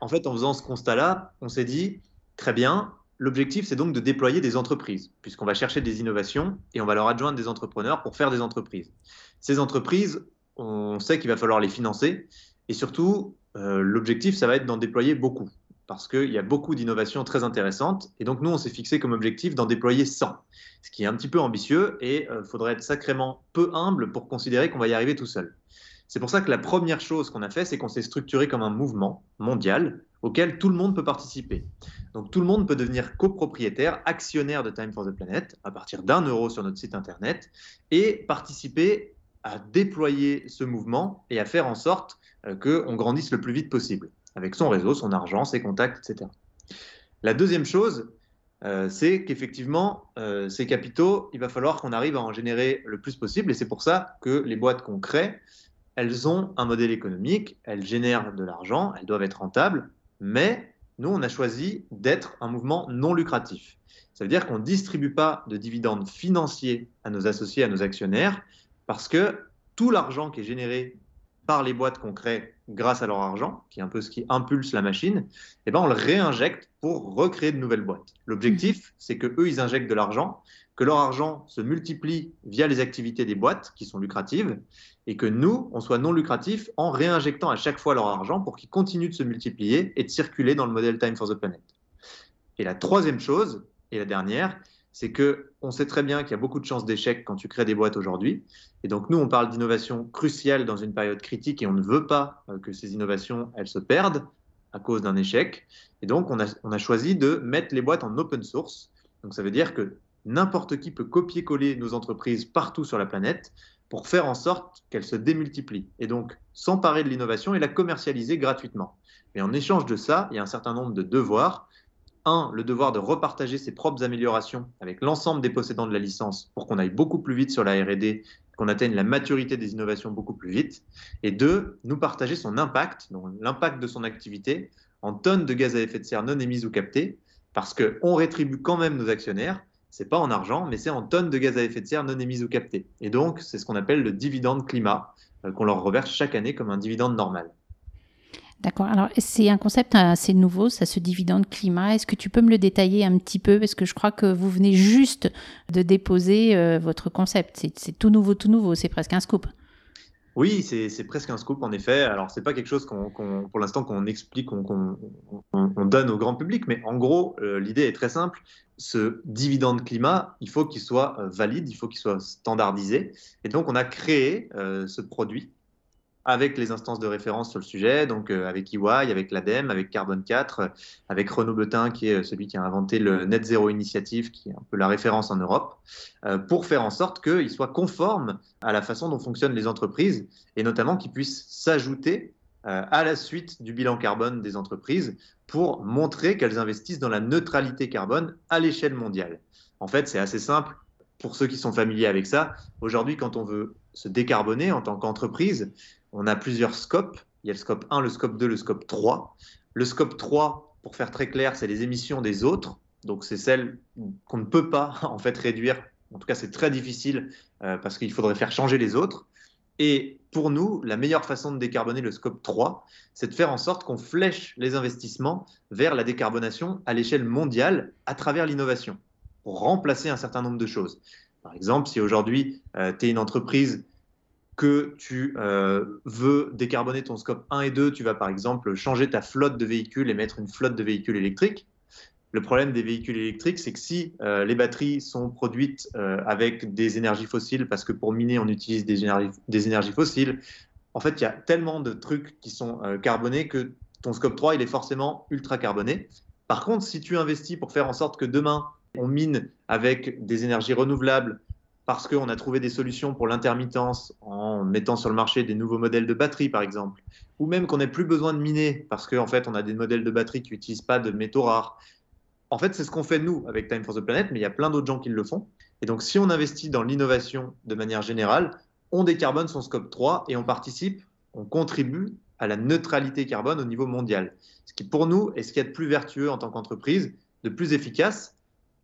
En 0.00 0.06
fait, 0.06 0.26
en 0.28 0.32
faisant 0.32 0.54
ce 0.54 0.62
constat-là, 0.62 1.32
on 1.40 1.48
s'est 1.48 1.64
dit, 1.64 2.00
très 2.36 2.52
bien, 2.52 2.94
l'objectif, 3.18 3.66
c'est 3.66 3.74
donc 3.74 3.92
de 3.92 3.98
déployer 3.98 4.40
des 4.40 4.56
entreprises, 4.56 5.10
puisqu'on 5.22 5.44
va 5.44 5.54
chercher 5.54 5.80
des 5.80 5.98
innovations 5.98 6.56
et 6.74 6.80
on 6.80 6.86
va 6.86 6.94
leur 6.94 7.08
adjoindre 7.08 7.36
des 7.36 7.48
entrepreneurs 7.48 8.02
pour 8.02 8.16
faire 8.16 8.30
des 8.30 8.40
entreprises. 8.40 8.92
Ces 9.40 9.58
entreprises, 9.58 10.24
on 10.56 11.00
sait 11.00 11.18
qu'il 11.18 11.30
va 11.30 11.36
falloir 11.36 11.58
les 11.58 11.68
financer, 11.68 12.28
et 12.68 12.74
surtout, 12.74 13.36
euh, 13.56 13.80
l'objectif, 13.80 14.36
ça 14.36 14.46
va 14.46 14.54
être 14.54 14.66
d'en 14.66 14.76
déployer 14.76 15.16
beaucoup 15.16 15.48
parce 15.88 16.06
qu'il 16.06 16.30
y 16.30 16.36
a 16.36 16.42
beaucoup 16.42 16.74
d'innovations 16.74 17.24
très 17.24 17.44
intéressantes. 17.44 18.12
Et 18.20 18.24
donc, 18.24 18.42
nous, 18.42 18.50
on 18.50 18.58
s'est 18.58 18.68
fixé 18.68 19.00
comme 19.00 19.12
objectif 19.12 19.54
d'en 19.54 19.64
déployer 19.64 20.04
100, 20.04 20.36
ce 20.82 20.90
qui 20.90 21.02
est 21.02 21.06
un 21.06 21.14
petit 21.14 21.28
peu 21.28 21.40
ambitieux 21.40 21.96
et 22.02 22.24
il 22.24 22.28
euh, 22.28 22.44
faudrait 22.44 22.74
être 22.74 22.82
sacrément 22.82 23.42
peu 23.54 23.70
humble 23.72 24.12
pour 24.12 24.28
considérer 24.28 24.70
qu'on 24.70 24.78
va 24.78 24.86
y 24.86 24.92
arriver 24.92 25.16
tout 25.16 25.26
seul. 25.26 25.56
C'est 26.08 26.20
pour 26.20 26.30
ça 26.30 26.40
que 26.40 26.50
la 26.50 26.58
première 26.58 27.00
chose 27.00 27.30
qu'on 27.30 27.42
a 27.42 27.50
fait, 27.50 27.66
c'est 27.66 27.76
qu'on 27.78 27.88
s'est 27.88 28.02
structuré 28.02 28.48
comme 28.48 28.62
un 28.62 28.70
mouvement 28.70 29.22
mondial 29.38 30.02
auquel 30.22 30.58
tout 30.58 30.70
le 30.70 30.74
monde 30.74 30.96
peut 30.96 31.04
participer. 31.04 31.64
Donc, 32.14 32.30
tout 32.30 32.40
le 32.40 32.46
monde 32.46 32.66
peut 32.66 32.74
devenir 32.74 33.16
copropriétaire, 33.16 34.00
actionnaire 34.06 34.62
de 34.62 34.70
Time 34.70 34.92
for 34.92 35.06
the 35.06 35.10
Planet 35.10 35.56
à 35.64 35.70
partir 35.70 36.02
d'un 36.02 36.22
euro 36.22 36.48
sur 36.50 36.62
notre 36.62 36.78
site 36.78 36.94
internet 36.94 37.50
et 37.90 38.24
participer 38.26 39.14
à 39.44 39.58
déployer 39.58 40.48
ce 40.48 40.64
mouvement 40.64 41.24
et 41.30 41.38
à 41.38 41.44
faire 41.44 41.66
en 41.66 41.74
sorte 41.74 42.18
euh, 42.46 42.56
qu'on 42.56 42.96
grandisse 42.96 43.30
le 43.30 43.40
plus 43.40 43.52
vite 43.52 43.70
possible 43.70 44.10
avec 44.34 44.54
son 44.54 44.68
réseau, 44.68 44.94
son 44.94 45.12
argent, 45.12 45.44
ses 45.44 45.60
contacts, 45.60 46.08
etc. 46.08 46.30
La 47.22 47.34
deuxième 47.34 47.64
chose, 47.64 48.10
euh, 48.64 48.88
c'est 48.88 49.24
qu'effectivement, 49.24 50.04
euh, 50.18 50.48
ces 50.48 50.66
capitaux, 50.66 51.30
il 51.32 51.40
va 51.40 51.48
falloir 51.48 51.80
qu'on 51.80 51.92
arrive 51.92 52.16
à 52.16 52.20
en 52.20 52.32
générer 52.32 52.82
le 52.86 53.00
plus 53.00 53.16
possible. 53.16 53.50
Et 53.50 53.54
c'est 53.54 53.68
pour 53.68 53.82
ça 53.82 54.16
que 54.20 54.42
les 54.44 54.56
boîtes 54.56 54.82
qu'on 54.82 55.00
crée, 55.00 55.40
elles 55.98 56.28
ont 56.28 56.54
un 56.56 56.64
modèle 56.64 56.92
économique, 56.92 57.56
elles 57.64 57.84
génèrent 57.84 58.32
de 58.32 58.44
l'argent, 58.44 58.94
elles 58.96 59.04
doivent 59.04 59.24
être 59.24 59.40
rentables, 59.40 59.90
mais 60.20 60.72
nous, 61.00 61.08
on 61.08 61.20
a 61.22 61.28
choisi 61.28 61.86
d'être 61.90 62.36
un 62.40 62.46
mouvement 62.46 62.86
non 62.88 63.14
lucratif. 63.14 63.76
Ça 64.14 64.22
veut 64.22 64.28
dire 64.28 64.46
qu'on 64.46 64.60
ne 64.60 64.64
distribue 64.64 65.12
pas 65.12 65.44
de 65.48 65.56
dividendes 65.56 66.08
financiers 66.08 66.88
à 67.02 67.10
nos 67.10 67.26
associés, 67.26 67.64
à 67.64 67.68
nos 67.68 67.82
actionnaires, 67.82 68.40
parce 68.86 69.08
que 69.08 69.40
tout 69.74 69.90
l'argent 69.90 70.30
qui 70.30 70.38
est 70.38 70.44
généré 70.44 70.96
par 71.48 71.62
les 71.62 71.72
boîtes 71.72 71.98
qu'on 71.98 72.12
crée 72.12 72.54
grâce 72.68 73.00
à 73.00 73.06
leur 73.06 73.20
argent, 73.20 73.64
qui 73.70 73.80
est 73.80 73.82
un 73.82 73.88
peu 73.88 74.02
ce 74.02 74.10
qui 74.10 74.26
impulse 74.28 74.72
la 74.72 74.82
machine, 74.82 75.26
eh 75.64 75.70
ben 75.70 75.80
on 75.80 75.86
le 75.86 75.94
réinjecte 75.94 76.68
pour 76.82 77.14
recréer 77.14 77.52
de 77.52 77.56
nouvelles 77.56 77.80
boîtes. 77.80 78.12
L'objectif, 78.26 78.92
c'est 78.98 79.16
que 79.16 79.28
eux, 79.38 79.48
ils 79.48 79.58
injectent 79.58 79.88
de 79.88 79.94
l'argent, 79.94 80.42
que 80.76 80.84
leur 80.84 80.98
argent 80.98 81.46
se 81.48 81.62
multiplie 81.62 82.34
via 82.44 82.66
les 82.66 82.80
activités 82.80 83.24
des 83.24 83.34
boîtes 83.34 83.72
qui 83.76 83.86
sont 83.86 83.98
lucratives, 83.98 84.60
et 85.06 85.16
que 85.16 85.24
nous, 85.24 85.70
on 85.72 85.80
soit 85.80 85.96
non 85.96 86.12
lucratifs 86.12 86.68
en 86.76 86.90
réinjectant 86.90 87.48
à 87.48 87.56
chaque 87.56 87.78
fois 87.78 87.94
leur 87.94 88.08
argent 88.08 88.40
pour 88.40 88.54
qu'ils 88.54 88.68
continuent 88.68 89.08
de 89.08 89.14
se 89.14 89.22
multiplier 89.22 89.94
et 89.96 90.04
de 90.04 90.10
circuler 90.10 90.54
dans 90.54 90.66
le 90.66 90.72
modèle 90.72 90.98
Time 90.98 91.16
for 91.16 91.30
the 91.30 91.34
Planet. 91.34 91.62
Et 92.58 92.64
la 92.64 92.74
troisième 92.74 93.20
chose, 93.20 93.64
et 93.90 93.98
la 93.98 94.04
dernière, 94.04 94.60
c'est 94.98 95.12
que 95.12 95.52
on 95.62 95.70
sait 95.70 95.86
très 95.86 96.02
bien 96.02 96.24
qu'il 96.24 96.32
y 96.32 96.34
a 96.34 96.38
beaucoup 96.38 96.58
de 96.58 96.64
chances 96.64 96.84
d'échec 96.84 97.24
quand 97.24 97.36
tu 97.36 97.46
crées 97.46 97.64
des 97.64 97.76
boîtes 97.76 97.96
aujourd'hui. 97.96 98.42
Et 98.82 98.88
donc 98.88 99.10
nous, 99.10 99.18
on 99.18 99.28
parle 99.28 99.48
d'innovation 99.48 100.02
cruciale 100.12 100.64
dans 100.64 100.76
une 100.76 100.92
période 100.92 101.22
critique 101.22 101.62
et 101.62 101.68
on 101.68 101.72
ne 101.72 101.82
veut 101.82 102.08
pas 102.08 102.42
euh, 102.48 102.58
que 102.58 102.72
ces 102.72 102.94
innovations, 102.94 103.52
elles 103.54 103.68
se 103.68 103.78
perdent 103.78 104.24
à 104.72 104.80
cause 104.80 105.00
d'un 105.00 105.14
échec. 105.14 105.68
Et 106.02 106.06
donc 106.06 106.32
on 106.32 106.40
a, 106.40 106.46
on 106.64 106.72
a 106.72 106.78
choisi 106.78 107.14
de 107.14 107.36
mettre 107.36 107.76
les 107.76 107.80
boîtes 107.80 108.02
en 108.02 108.18
open 108.18 108.42
source. 108.42 108.90
Donc 109.22 109.34
ça 109.34 109.44
veut 109.44 109.52
dire 109.52 109.72
que 109.72 109.98
n'importe 110.24 110.80
qui 110.80 110.90
peut 110.90 111.04
copier-coller 111.04 111.76
nos 111.76 111.94
entreprises 111.94 112.44
partout 112.44 112.84
sur 112.84 112.98
la 112.98 113.06
planète 113.06 113.52
pour 113.90 114.08
faire 114.08 114.26
en 114.26 114.34
sorte 114.34 114.82
qu'elles 114.90 115.04
se 115.04 115.14
démultiplient. 115.14 115.86
Et 116.00 116.08
donc 116.08 116.36
s'emparer 116.52 117.04
de 117.04 117.08
l'innovation 117.08 117.54
et 117.54 117.60
la 117.60 117.68
commercialiser 117.68 118.36
gratuitement. 118.36 118.96
Mais 119.36 119.42
en 119.42 119.52
échange 119.52 119.86
de 119.86 119.94
ça, 119.94 120.26
il 120.32 120.34
y 120.34 120.38
a 120.40 120.42
un 120.42 120.46
certain 120.46 120.74
nombre 120.74 120.92
de 120.92 121.02
devoirs 121.02 121.67
un, 122.24 122.50
le 122.54 122.64
devoir 122.64 122.92
de 122.92 122.98
repartager 122.98 123.58
ses 123.58 123.72
propres 123.72 124.02
améliorations 124.02 124.66
avec 124.80 125.00
l'ensemble 125.00 125.40
des 125.40 125.50
possédants 125.50 125.86
de 125.86 125.92
la 125.92 125.98
licence 125.98 126.50
pour 126.54 126.66
qu'on 126.66 126.78
aille 126.78 126.90
beaucoup 126.90 127.18
plus 127.18 127.34
vite 127.34 127.50
sur 127.50 127.64
la 127.64 127.82
RD, 127.82 128.22
qu'on 128.56 128.68
atteigne 128.68 128.94
la 128.94 129.04
maturité 129.04 129.56
des 129.56 129.72
innovations 129.72 130.10
beaucoup 130.10 130.34
plus 130.34 130.50
vite. 130.50 130.82
Et 131.22 131.30
deux, 131.30 131.78
nous 131.84 131.96
partager 131.96 132.36
son 132.36 132.58
impact, 132.58 133.08
l'impact 133.40 133.80
de 133.80 133.86
son 133.86 134.04
activité, 134.04 134.70
en 135.02 135.14
tonnes 135.14 135.46
de 135.46 135.54
gaz 135.54 135.76
à 135.76 135.80
effet 135.80 136.00
de 136.00 136.04
serre 136.04 136.22
non 136.24 136.38
émises 136.38 136.66
ou 136.66 136.70
captées, 136.70 137.18
parce 137.54 137.74
qu'on 137.74 138.14
rétribue 138.14 138.60
quand 138.60 138.76
même 138.76 138.96
nos 138.96 139.08
actionnaires. 139.08 139.62
C'est 139.90 140.08
pas 140.08 140.18
en 140.18 140.30
argent, 140.30 140.66
mais 140.66 140.76
c'est 140.76 140.90
en 140.90 141.02
tonnes 141.02 141.30
de 141.30 141.38
gaz 141.38 141.56
à 141.56 141.62
effet 141.62 141.80
de 141.80 141.86
serre 141.86 142.04
non 142.04 142.18
émises 142.18 142.42
ou 142.42 142.48
captées. 142.48 142.86
Et 143.00 143.10
donc, 143.10 143.40
c'est 143.40 143.58
ce 143.58 143.64
qu'on 143.64 143.76
appelle 143.76 144.02
le 144.02 144.12
dividende 144.12 144.66
climat, 144.66 145.14
euh, 145.44 145.52
qu'on 145.52 145.64
leur 145.64 145.82
reverse 145.82 146.10
chaque 146.10 146.34
année 146.34 146.54
comme 146.54 146.70
un 146.70 146.78
dividende 146.78 147.16
normal. 147.16 147.50
D'accord. 148.60 148.86
Alors, 148.86 149.08
c'est 149.16 149.48
un 149.48 149.56
concept 149.56 149.94
assez 149.94 150.34
nouveau, 150.34 150.68
ça, 150.68 150.84
ce 150.84 150.98
dividende 150.98 151.48
climat. 151.48 151.94
Est-ce 151.94 152.06
que 152.06 152.16
tu 152.16 152.28
peux 152.28 152.40
me 152.40 152.50
le 152.50 152.58
détailler 152.58 153.04
un 153.04 153.16
petit 153.18 153.38
peu? 153.38 153.60
Parce 153.60 153.76
que 153.76 153.84
je 153.84 153.94
crois 153.94 154.10
que 154.10 154.26
vous 154.26 154.50
venez 154.50 154.72
juste 154.72 155.30
de 155.72 155.82
déposer 155.82 156.56
euh, 156.56 156.80
votre 156.80 157.08
concept. 157.08 157.64
C'est 157.76 157.96
tout 157.96 158.10
nouveau, 158.10 158.34
tout 158.34 158.50
nouveau. 158.50 158.74
C'est 158.74 158.88
presque 158.88 159.12
un 159.12 159.20
scoop. 159.20 159.46
Oui, 160.34 160.62
c'est 160.62 161.04
presque 161.04 161.30
un 161.30 161.36
scoop, 161.36 161.62
en 161.62 161.70
effet. 161.70 162.02
Alors, 162.02 162.30
c'est 162.30 162.42
pas 162.42 162.52
quelque 162.52 162.66
chose 162.66 162.84
qu'on, 162.84 163.10
pour 163.10 163.60
l'instant 163.60 163.84
qu'on 163.84 164.06
explique, 164.06 164.46
qu'on 164.46 164.96
donne 165.52 166.10
au 166.10 166.18
grand 166.18 166.34
public, 166.34 166.66
mais 166.68 166.80
en 166.84 166.96
gros, 166.96 167.36
euh, 167.40 167.58
l'idée 167.58 167.82
est 167.82 167.92
très 167.92 168.08
simple. 168.08 168.40
Ce 168.76 169.20
dividende 169.24 169.84
climat, 169.84 170.36
il 170.40 170.48
faut 170.48 170.64
qu'il 170.64 170.80
soit 170.80 171.16
euh, 171.18 171.28
valide, 171.28 171.68
il 171.68 171.74
faut 171.74 171.88
qu'il 171.88 171.98
soit 171.98 172.20
standardisé. 172.20 173.12
Et 173.42 173.48
donc, 173.48 173.68
on 173.68 173.74
a 173.74 173.84
créé 173.84 174.48
ce 174.54 175.00
produit 175.00 175.52
avec 176.28 176.58
les 176.58 176.72
instances 176.72 176.98
de 176.98 177.06
référence 177.06 177.48
sur 177.48 177.58
le 177.58 177.64
sujet, 177.64 178.06
donc 178.06 178.30
euh, 178.30 178.46
avec 178.46 178.74
EY, 178.74 179.10
avec 179.10 179.30
l'ADEME, 179.30 179.70
avec 179.70 179.88
Carbone 179.88 180.22
4, 180.22 180.60
euh, 180.60 180.68
avec 181.08 181.30
Renaud 181.30 181.54
Betin, 181.54 181.90
qui 181.90 182.08
est 182.08 182.16
euh, 182.16 182.22
celui 182.22 182.46
qui 182.46 182.58
a 182.58 182.62
inventé 182.62 182.98
le 182.98 183.24
Net 183.24 183.46
Zero 183.46 183.70
Initiative, 183.70 184.30
qui 184.30 184.50
est 184.50 184.52
un 184.52 184.62
peu 184.70 184.76
la 184.76 184.88
référence 184.88 185.30
en 185.30 185.36
Europe, 185.36 185.78
pour 186.48 186.66
faire 186.66 186.82
en 186.82 186.90
sorte 186.90 187.24
qu'il 187.24 187.48
soit 187.48 187.68
conforme 187.68 188.38
à 188.60 188.74
la 188.74 188.82
façon 188.82 189.08
dont 189.08 189.18
fonctionnent 189.18 189.54
les 189.54 189.66
entreprises, 189.66 190.28
et 190.56 190.62
notamment 190.62 190.98
qu'il 190.98 191.12
puisse 191.12 191.46
s'ajouter 191.48 192.34
à 192.64 193.04
la 193.04 193.16
suite 193.16 193.62
du 193.62 193.72
bilan 193.72 193.96
carbone 193.96 194.42
des 194.42 194.56
entreprises 194.56 195.16
pour 195.46 195.82
montrer 195.84 196.36
qu'elles 196.36 196.58
investissent 196.58 196.98
dans 196.98 197.08
la 197.08 197.20
neutralité 197.20 197.88
carbone 197.88 198.36
à 198.50 198.58
l'échelle 198.58 198.94
mondiale. 198.94 199.40
En 199.80 199.86
fait, 199.86 200.08
c'est 200.08 200.18
assez 200.18 200.40
simple 200.40 200.76
pour 201.18 201.34
ceux 201.34 201.46
qui 201.46 201.56
sont 201.56 201.72
familiers 201.72 202.06
avec 202.06 202.26
ça. 202.26 202.54
Aujourd'hui, 202.80 203.16
quand 203.16 203.36
on 203.36 203.44
veut 203.44 203.74
se 203.92 204.08
décarboner 204.08 204.72
en 204.72 204.82
tant 204.82 204.96
qu'entreprise, 204.96 205.72
on 206.12 206.26
a 206.26 206.36
plusieurs 206.36 206.74
scopes. 206.74 207.18
Il 207.42 207.48
y 207.48 207.50
a 207.50 207.54
le 207.54 207.58
scope 207.58 207.84
1, 207.90 208.00
le 208.00 208.08
scope 208.08 208.38
2, 208.38 208.46
le 208.46 208.56
scope 208.56 208.86
3. 208.86 209.36
Le 209.74 209.84
scope 209.84 210.16
3, 210.16 210.76
pour 210.82 210.96
faire 210.96 211.10
très 211.10 211.28
clair, 211.28 211.56
c'est 211.56 211.66
les 211.66 211.82
émissions 211.82 212.20
des 212.20 212.44
autres. 212.44 212.78
Donc 213.04 213.24
c'est 213.24 213.36
celles 213.36 213.78
qu'on 214.24 214.38
ne 214.38 214.44
peut 214.44 214.70
pas 214.70 214.94
en 215.02 215.18
fait 215.18 215.36
réduire. 215.36 215.82
En 216.12 216.18
tout 216.18 216.26
cas, 216.26 216.34
c'est 216.34 216.50
très 216.50 216.70
difficile 216.70 217.30
euh, 217.62 217.76
parce 217.76 217.98
qu'il 217.98 218.12
faudrait 218.12 218.34
faire 218.34 218.52
changer 218.52 218.78
les 218.78 218.94
autres. 218.94 219.26
Et 219.78 220.18
pour 220.32 220.50
nous, 220.50 220.82
la 220.82 220.96
meilleure 220.96 221.24
façon 221.24 221.52
de 221.52 221.58
décarboner 221.58 222.00
le 222.00 222.10
scope 222.10 222.42
3, 222.42 222.84
c'est 223.14 223.28
de 223.28 223.34
faire 223.34 223.52
en 223.52 223.58
sorte 223.58 223.84
qu'on 223.84 223.98
flèche 223.98 224.54
les 224.56 224.74
investissements 224.74 225.46
vers 225.70 225.94
la 225.94 226.04
décarbonation 226.04 226.82
à 226.86 226.94
l'échelle 226.94 227.24
mondiale 227.24 227.92
à 228.06 228.14
travers 228.14 228.46
l'innovation, 228.46 228.98
remplacer 229.44 230.08
un 230.08 230.16
certain 230.16 230.42
nombre 230.42 230.58
de 230.58 230.66
choses. 230.66 231.00
Par 231.42 231.54
exemple, 231.54 231.88
si 231.88 232.00
aujourd'hui, 232.00 232.62
euh, 232.76 232.92
tu 232.98 233.06
es 233.06 233.10
une 233.10 233.18
entreprise 233.18 233.84
que 234.58 234.96
tu 234.98 235.34
euh, 235.38 236.00
veux 236.04 236.50
décarboner 236.52 237.04
ton 237.04 237.16
scope 237.16 237.46
1 237.50 237.60
et 237.62 237.70
2, 237.70 237.92
tu 237.92 238.02
vas 238.02 238.14
par 238.14 238.28
exemple 238.28 238.74
changer 238.74 239.08
ta 239.08 239.22
flotte 239.22 239.56
de 239.56 239.64
véhicules 239.64 240.10
et 240.10 240.14
mettre 240.14 240.40
une 240.40 240.48
flotte 240.48 240.74
de 240.74 240.82
véhicules 240.82 241.16
électriques. 241.16 241.68
Le 242.32 242.42
problème 242.42 242.72
des 242.72 242.82
véhicules 242.82 243.16
électriques, 243.16 243.60
c'est 243.60 243.72
que 243.72 243.78
si 243.78 244.14
euh, 244.20 244.44
les 244.44 244.56
batteries 244.56 245.00
sont 245.00 245.30
produites 245.30 245.88
euh, 245.94 246.20
avec 246.26 246.74
des 246.74 246.98
énergies 246.98 247.26
fossiles, 247.26 247.68
parce 247.68 247.84
que 247.84 247.92
pour 247.92 248.12
miner, 248.12 248.40
on 248.40 248.48
utilise 248.48 248.84
des 248.84 249.04
énergies, 249.04 249.30
des 249.46 249.68
énergies 249.68 249.92
fossiles, 249.92 250.40
en 250.92 251.00
fait, 251.00 251.20
il 251.20 251.22
y 251.22 251.26
a 251.26 251.30
tellement 251.32 251.78
de 251.78 251.92
trucs 251.92 252.40
qui 252.40 252.50
sont 252.50 252.80
carbonés 253.00 253.46
que 253.46 253.74
ton 254.02 254.12
scope 254.12 254.34
3, 254.34 254.56
il 254.56 254.62
est 254.62 254.66
forcément 254.66 255.26
ultra 255.30 255.56
carboné. 255.56 256.08
Par 256.48 256.64
contre, 256.64 256.84
si 256.84 257.00
tu 257.00 257.16
investis 257.16 257.56
pour 257.56 257.70
faire 257.70 257.88
en 257.88 257.92
sorte 257.92 258.18
que 258.18 258.24
demain, 258.24 258.66
on 258.98 259.08
mine 259.08 259.50
avec 259.68 260.24
des 260.26 260.44
énergies 260.44 260.74
renouvelables, 260.74 261.40
parce 261.86 262.06
qu'on 262.06 262.28
a 262.28 262.36
trouvé 262.36 262.60
des 262.60 262.68
solutions 262.68 263.14
pour 263.14 263.26
l'intermittence 263.26 264.12
en 264.20 264.62
mettant 264.62 264.96
sur 264.96 265.08
le 265.08 265.14
marché 265.14 265.42
des 265.42 265.54
nouveaux 265.54 265.78
modèles 265.78 266.06
de 266.06 266.12
batterie, 266.12 266.50
par 266.50 266.60
exemple, 266.60 267.02
ou 267.38 267.46
même 267.46 267.66
qu'on 267.66 267.78
n'ait 267.78 267.86
plus 267.86 268.04
besoin 268.04 268.34
de 268.34 268.38
miner 268.38 268.86
parce 268.90 269.06
qu'en 269.06 269.26
fait, 269.26 269.48
on 269.48 269.54
a 269.54 269.62
des 269.62 269.72
modèles 269.72 270.04
de 270.04 270.10
batterie 270.10 270.42
qui 270.42 270.52
n'utilisent 270.52 270.82
pas 270.82 270.98
de 270.98 271.10
métaux 271.10 271.44
rares. 271.44 271.78
En 272.50 272.58
fait, 272.58 272.74
c'est 272.74 272.84
ce 272.84 272.90
qu'on 272.90 273.04
fait 273.04 273.18
nous 273.18 273.46
avec 273.48 273.68
Time 273.68 273.84
for 273.84 273.94
the 273.94 274.00
Planet, 274.00 274.26
mais 274.30 274.38
il 274.38 274.42
y 274.42 274.46
a 274.46 274.50
plein 274.50 274.68
d'autres 274.68 274.86
gens 274.86 274.98
qui 274.98 275.08
le 275.08 275.24
font. 275.24 275.46
Et 275.80 275.86
donc, 275.86 276.02
si 276.02 276.18
on 276.18 276.28
investit 276.28 276.68
dans 276.68 276.82
l'innovation 276.82 277.54
de 277.64 277.74
manière 277.74 278.02
générale, 278.02 278.50
on 278.92 279.04
décarbone 279.04 279.48
son 279.48 279.62
scope 279.62 279.88
3 279.90 280.24
et 280.28 280.36
on 280.36 280.44
participe, 280.44 281.02
on 281.32 281.46
contribue 281.46 282.14
à 282.38 282.46
la 282.46 282.56
neutralité 282.56 283.24
carbone 283.24 283.60
au 283.60 283.64
niveau 283.64 283.86
mondial. 283.86 284.34
Ce 284.66 284.74
qui, 284.74 284.84
pour 284.84 285.06
nous, 285.06 285.32
est 285.36 285.42
ce 285.42 285.54
qu'il 285.54 285.62
y 285.62 285.66
a 285.66 285.68
de 285.68 285.74
plus 285.74 285.88
vertueux 285.88 286.30
en 286.30 286.36
tant 286.36 286.50
qu'entreprise, 286.50 287.14
de 287.44 287.48
plus 287.48 287.72
efficace. 287.72 288.36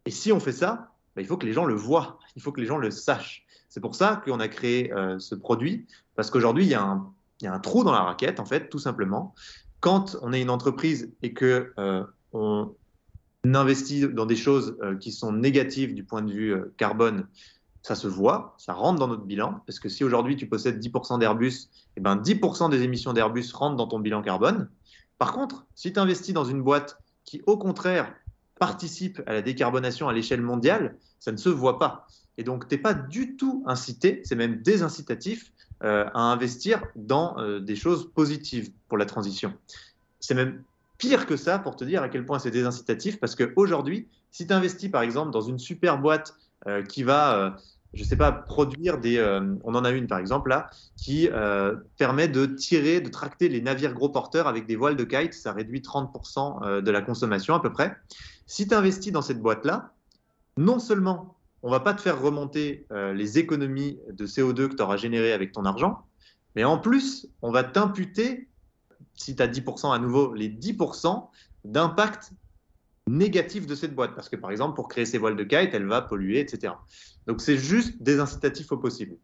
Et 0.07 0.11
si 0.11 0.33
on 0.33 0.41
fait 0.41 0.53
ça, 0.53 0.93
bah, 1.17 1.23
il 1.23 1.27
faut 1.27 1.37
que 1.37 1.47
les 1.47 1.53
gens 1.53 1.65
le 1.65 1.75
voient, 1.75 2.19
il 2.37 2.43
faut 2.43 2.53
que 2.53 2.61
les 2.61 2.67
gens 2.67 2.79
le 2.79 2.91
sachent. 2.91 3.45
C'est 3.69 3.81
pour 3.81 3.95
ça 3.95 4.23
qu'on 4.25 4.41
a 4.41 4.49
créé 4.49 4.93
euh, 4.93 5.19
ce 5.19 5.35
produit, 5.35 5.87
parce 6.15 6.31
qu'aujourd'hui, 6.31 6.65
il 6.65 6.71
y, 6.71 6.75
a 6.75 6.83
un, 6.83 7.61
trou 7.61 7.85
dans 7.85 7.93
la 7.93 8.03
raquette, 8.03 8.41
en 8.41 8.45
fait, 8.45 8.69
tout 8.69 8.79
simplement. 8.79 9.35
Quand 9.81 10.17
on 10.23 10.33
est 10.33 10.41
une 10.41 10.51
entreprise 10.51 11.13
et 11.23 11.33
que 11.33 11.73
euh, 11.79 12.05
on 12.33 12.75
investit 13.45 14.09
dans 14.09 14.27
des 14.27 14.37
choses 14.37 14.77
euh, 14.83 14.97
qui 14.97 15.13
sont 15.13 15.33
négatives 15.33 15.95
du 15.95 16.05
point 16.05 16.23
de 16.23 16.33
vue 16.33 16.55
carbone, 16.77 17.27
ça 17.83 17.95
se 17.95 18.09
voit, 18.09 18.55
ça 18.59 18.73
rentre 18.73 18.99
dans 18.99 19.09
notre 19.09 19.25
bilan, 19.25 19.61
parce 19.67 19.79
que 19.79 19.91
si 19.91 20.05
aujourd'hui 20.05 20.37
tu 20.37 20.47
possèdes 20.47 20.83
10% 20.83 21.19
d'Airbus, 21.19 21.69
eh 21.97 22.01
ben 22.01 22.17
10% 22.17 22.71
des 22.71 22.83
émissions 22.83 23.13
d'Airbus 23.13 23.53
rentrent 23.53 23.77
dans 23.77 23.87
ton 23.87 23.99
bilan 23.99 24.23
carbone. 24.23 24.71
Par 25.19 25.33
contre, 25.33 25.67
si 25.75 25.93
tu 25.93 26.01
investis 26.01 26.33
dans 26.33 26.45
une 26.45 26.63
boîte 26.63 26.99
qui, 27.25 27.43
au 27.47 27.59
contraire, 27.59 28.15
participe 28.59 29.21
à 29.27 29.33
la 29.33 29.43
décarbonation 29.43 30.09
à 30.09 30.13
l'échelle 30.13 30.43
mondiale, 30.43 30.97
ça 31.19 31.33
ne 31.33 31.37
se 31.37 31.49
voit 31.49 31.79
pas. 31.79 32.07
Et 32.39 32.45
donc, 32.45 32.69
tu 32.69 32.75
n'es 32.75 32.81
pas 32.81 32.95
du 32.95 33.37
tout 33.37 33.65
incité, 33.67 34.23
c'est 34.25 34.35
même 34.35 34.61
désincitatif 34.63 35.53
euh, 35.83 36.07
à 36.15 36.21
investir 36.21 36.83
dans 36.97 37.39
euh, 37.39 37.61
des 37.61 37.77
choses 37.77 38.11
positives 38.13 38.71
pour 38.89 38.99
la 38.99 39.07
transition. 39.07 39.53
C'est 40.21 40.35
même 40.35 40.63
pire 40.99 41.27
que 41.27 41.37
ça 41.37 41.59
pour 41.59 41.77
te 41.77 41.85
dire 41.85 42.03
à 42.03 42.09
quel 42.09 42.25
point 42.25 42.39
c'est 42.39 42.51
désincitatif, 42.51 43.21
parce 43.21 43.35
qu'aujourd'hui, 43.35 44.09
si 44.31 44.47
tu 44.47 44.53
investis 44.53 44.91
par 44.91 45.03
exemple 45.03 45.31
dans 45.31 45.41
une 45.41 45.59
super 45.59 45.99
boîte 45.99 46.35
euh, 46.67 46.83
qui 46.83 47.03
va, 47.03 47.57
je 47.93 48.01
ne 48.01 48.05
sais 48.05 48.17
pas, 48.17 48.33
produire 48.33 48.99
des... 48.99 49.21
on 49.65 49.75
en 49.75 49.85
a 49.85 49.91
une 49.91 50.07
par 50.07 50.19
exemple 50.19 50.49
là, 50.49 50.71
qui 50.97 51.29
permet 51.99 52.29
de 52.29 52.47
tirer, 52.47 53.01
de 53.01 53.09
tracter 53.09 53.49
les 53.49 53.61
navires 53.61 53.95
gros 53.95 54.09
porteurs 54.09 54.49
avec 54.49 54.67
des 54.67 54.77
voiles 54.77 54.97
de 54.97 55.05
kite, 55.05 55.35
ça 55.35 55.53
réduit 55.53 55.81
30% 55.81 56.65
euh, 56.65 56.81
de 56.81 56.91
la 56.91 57.03
consommation 57.03 57.55
à 57.55 57.61
peu 57.61 57.73
près. 57.73 57.97
Si 58.47 58.69
tu 58.69 58.75
investis 58.75 59.13
dans 59.13 59.23
cette 59.23 59.41
boîte-là, 59.41 59.93
non 60.57 60.79
seulement 60.79 61.37
on 61.63 61.71
va 61.71 61.81
pas 61.81 61.95
te 61.95 62.03
faire 62.03 62.21
remonter 62.21 62.87
euh, 62.93 63.15
les 63.15 63.39
économies 63.39 63.99
de 64.13 64.27
CO2 64.27 64.69
que 64.69 64.75
tu 64.77 64.83
auras 64.83 64.99
générées 64.99 65.33
avec 65.33 65.53
ton 65.53 65.65
argent, 65.65 66.05
mais 66.55 66.65
en 66.65 66.79
plus, 66.79 67.27
on 67.43 67.51
va 67.51 67.65
t'imputer, 67.65 68.49
si 69.15 69.35
tu 69.35 69.43
as 69.43 69.49
10% 69.49 69.95
à 69.95 69.99
nouveau, 69.99 70.35
les 70.35 70.49
10% 70.49 71.27
d'impact 71.65 72.33
négatif 73.07 73.67
de 73.67 73.75
cette 73.75 73.95
boîte. 73.95 74.15
Parce 74.15 74.29
que 74.29 74.37
par 74.37 74.51
exemple, 74.51 74.75
pour 74.75 74.89
créer 74.89 75.07
ses 75.07 75.19
voiles 75.19 75.37
de 75.37 75.45
kite, 75.45 75.71
elle 75.73 75.87
va 75.87 76.03
polluer, 76.03 76.41
etc. 76.41 76.75
Donc 77.27 77.41
c'est 77.41 77.57
juste 77.57 78.03
des 78.03 78.21
incitatifs 78.21 78.71
au 78.73 78.77
possible. 78.77 79.17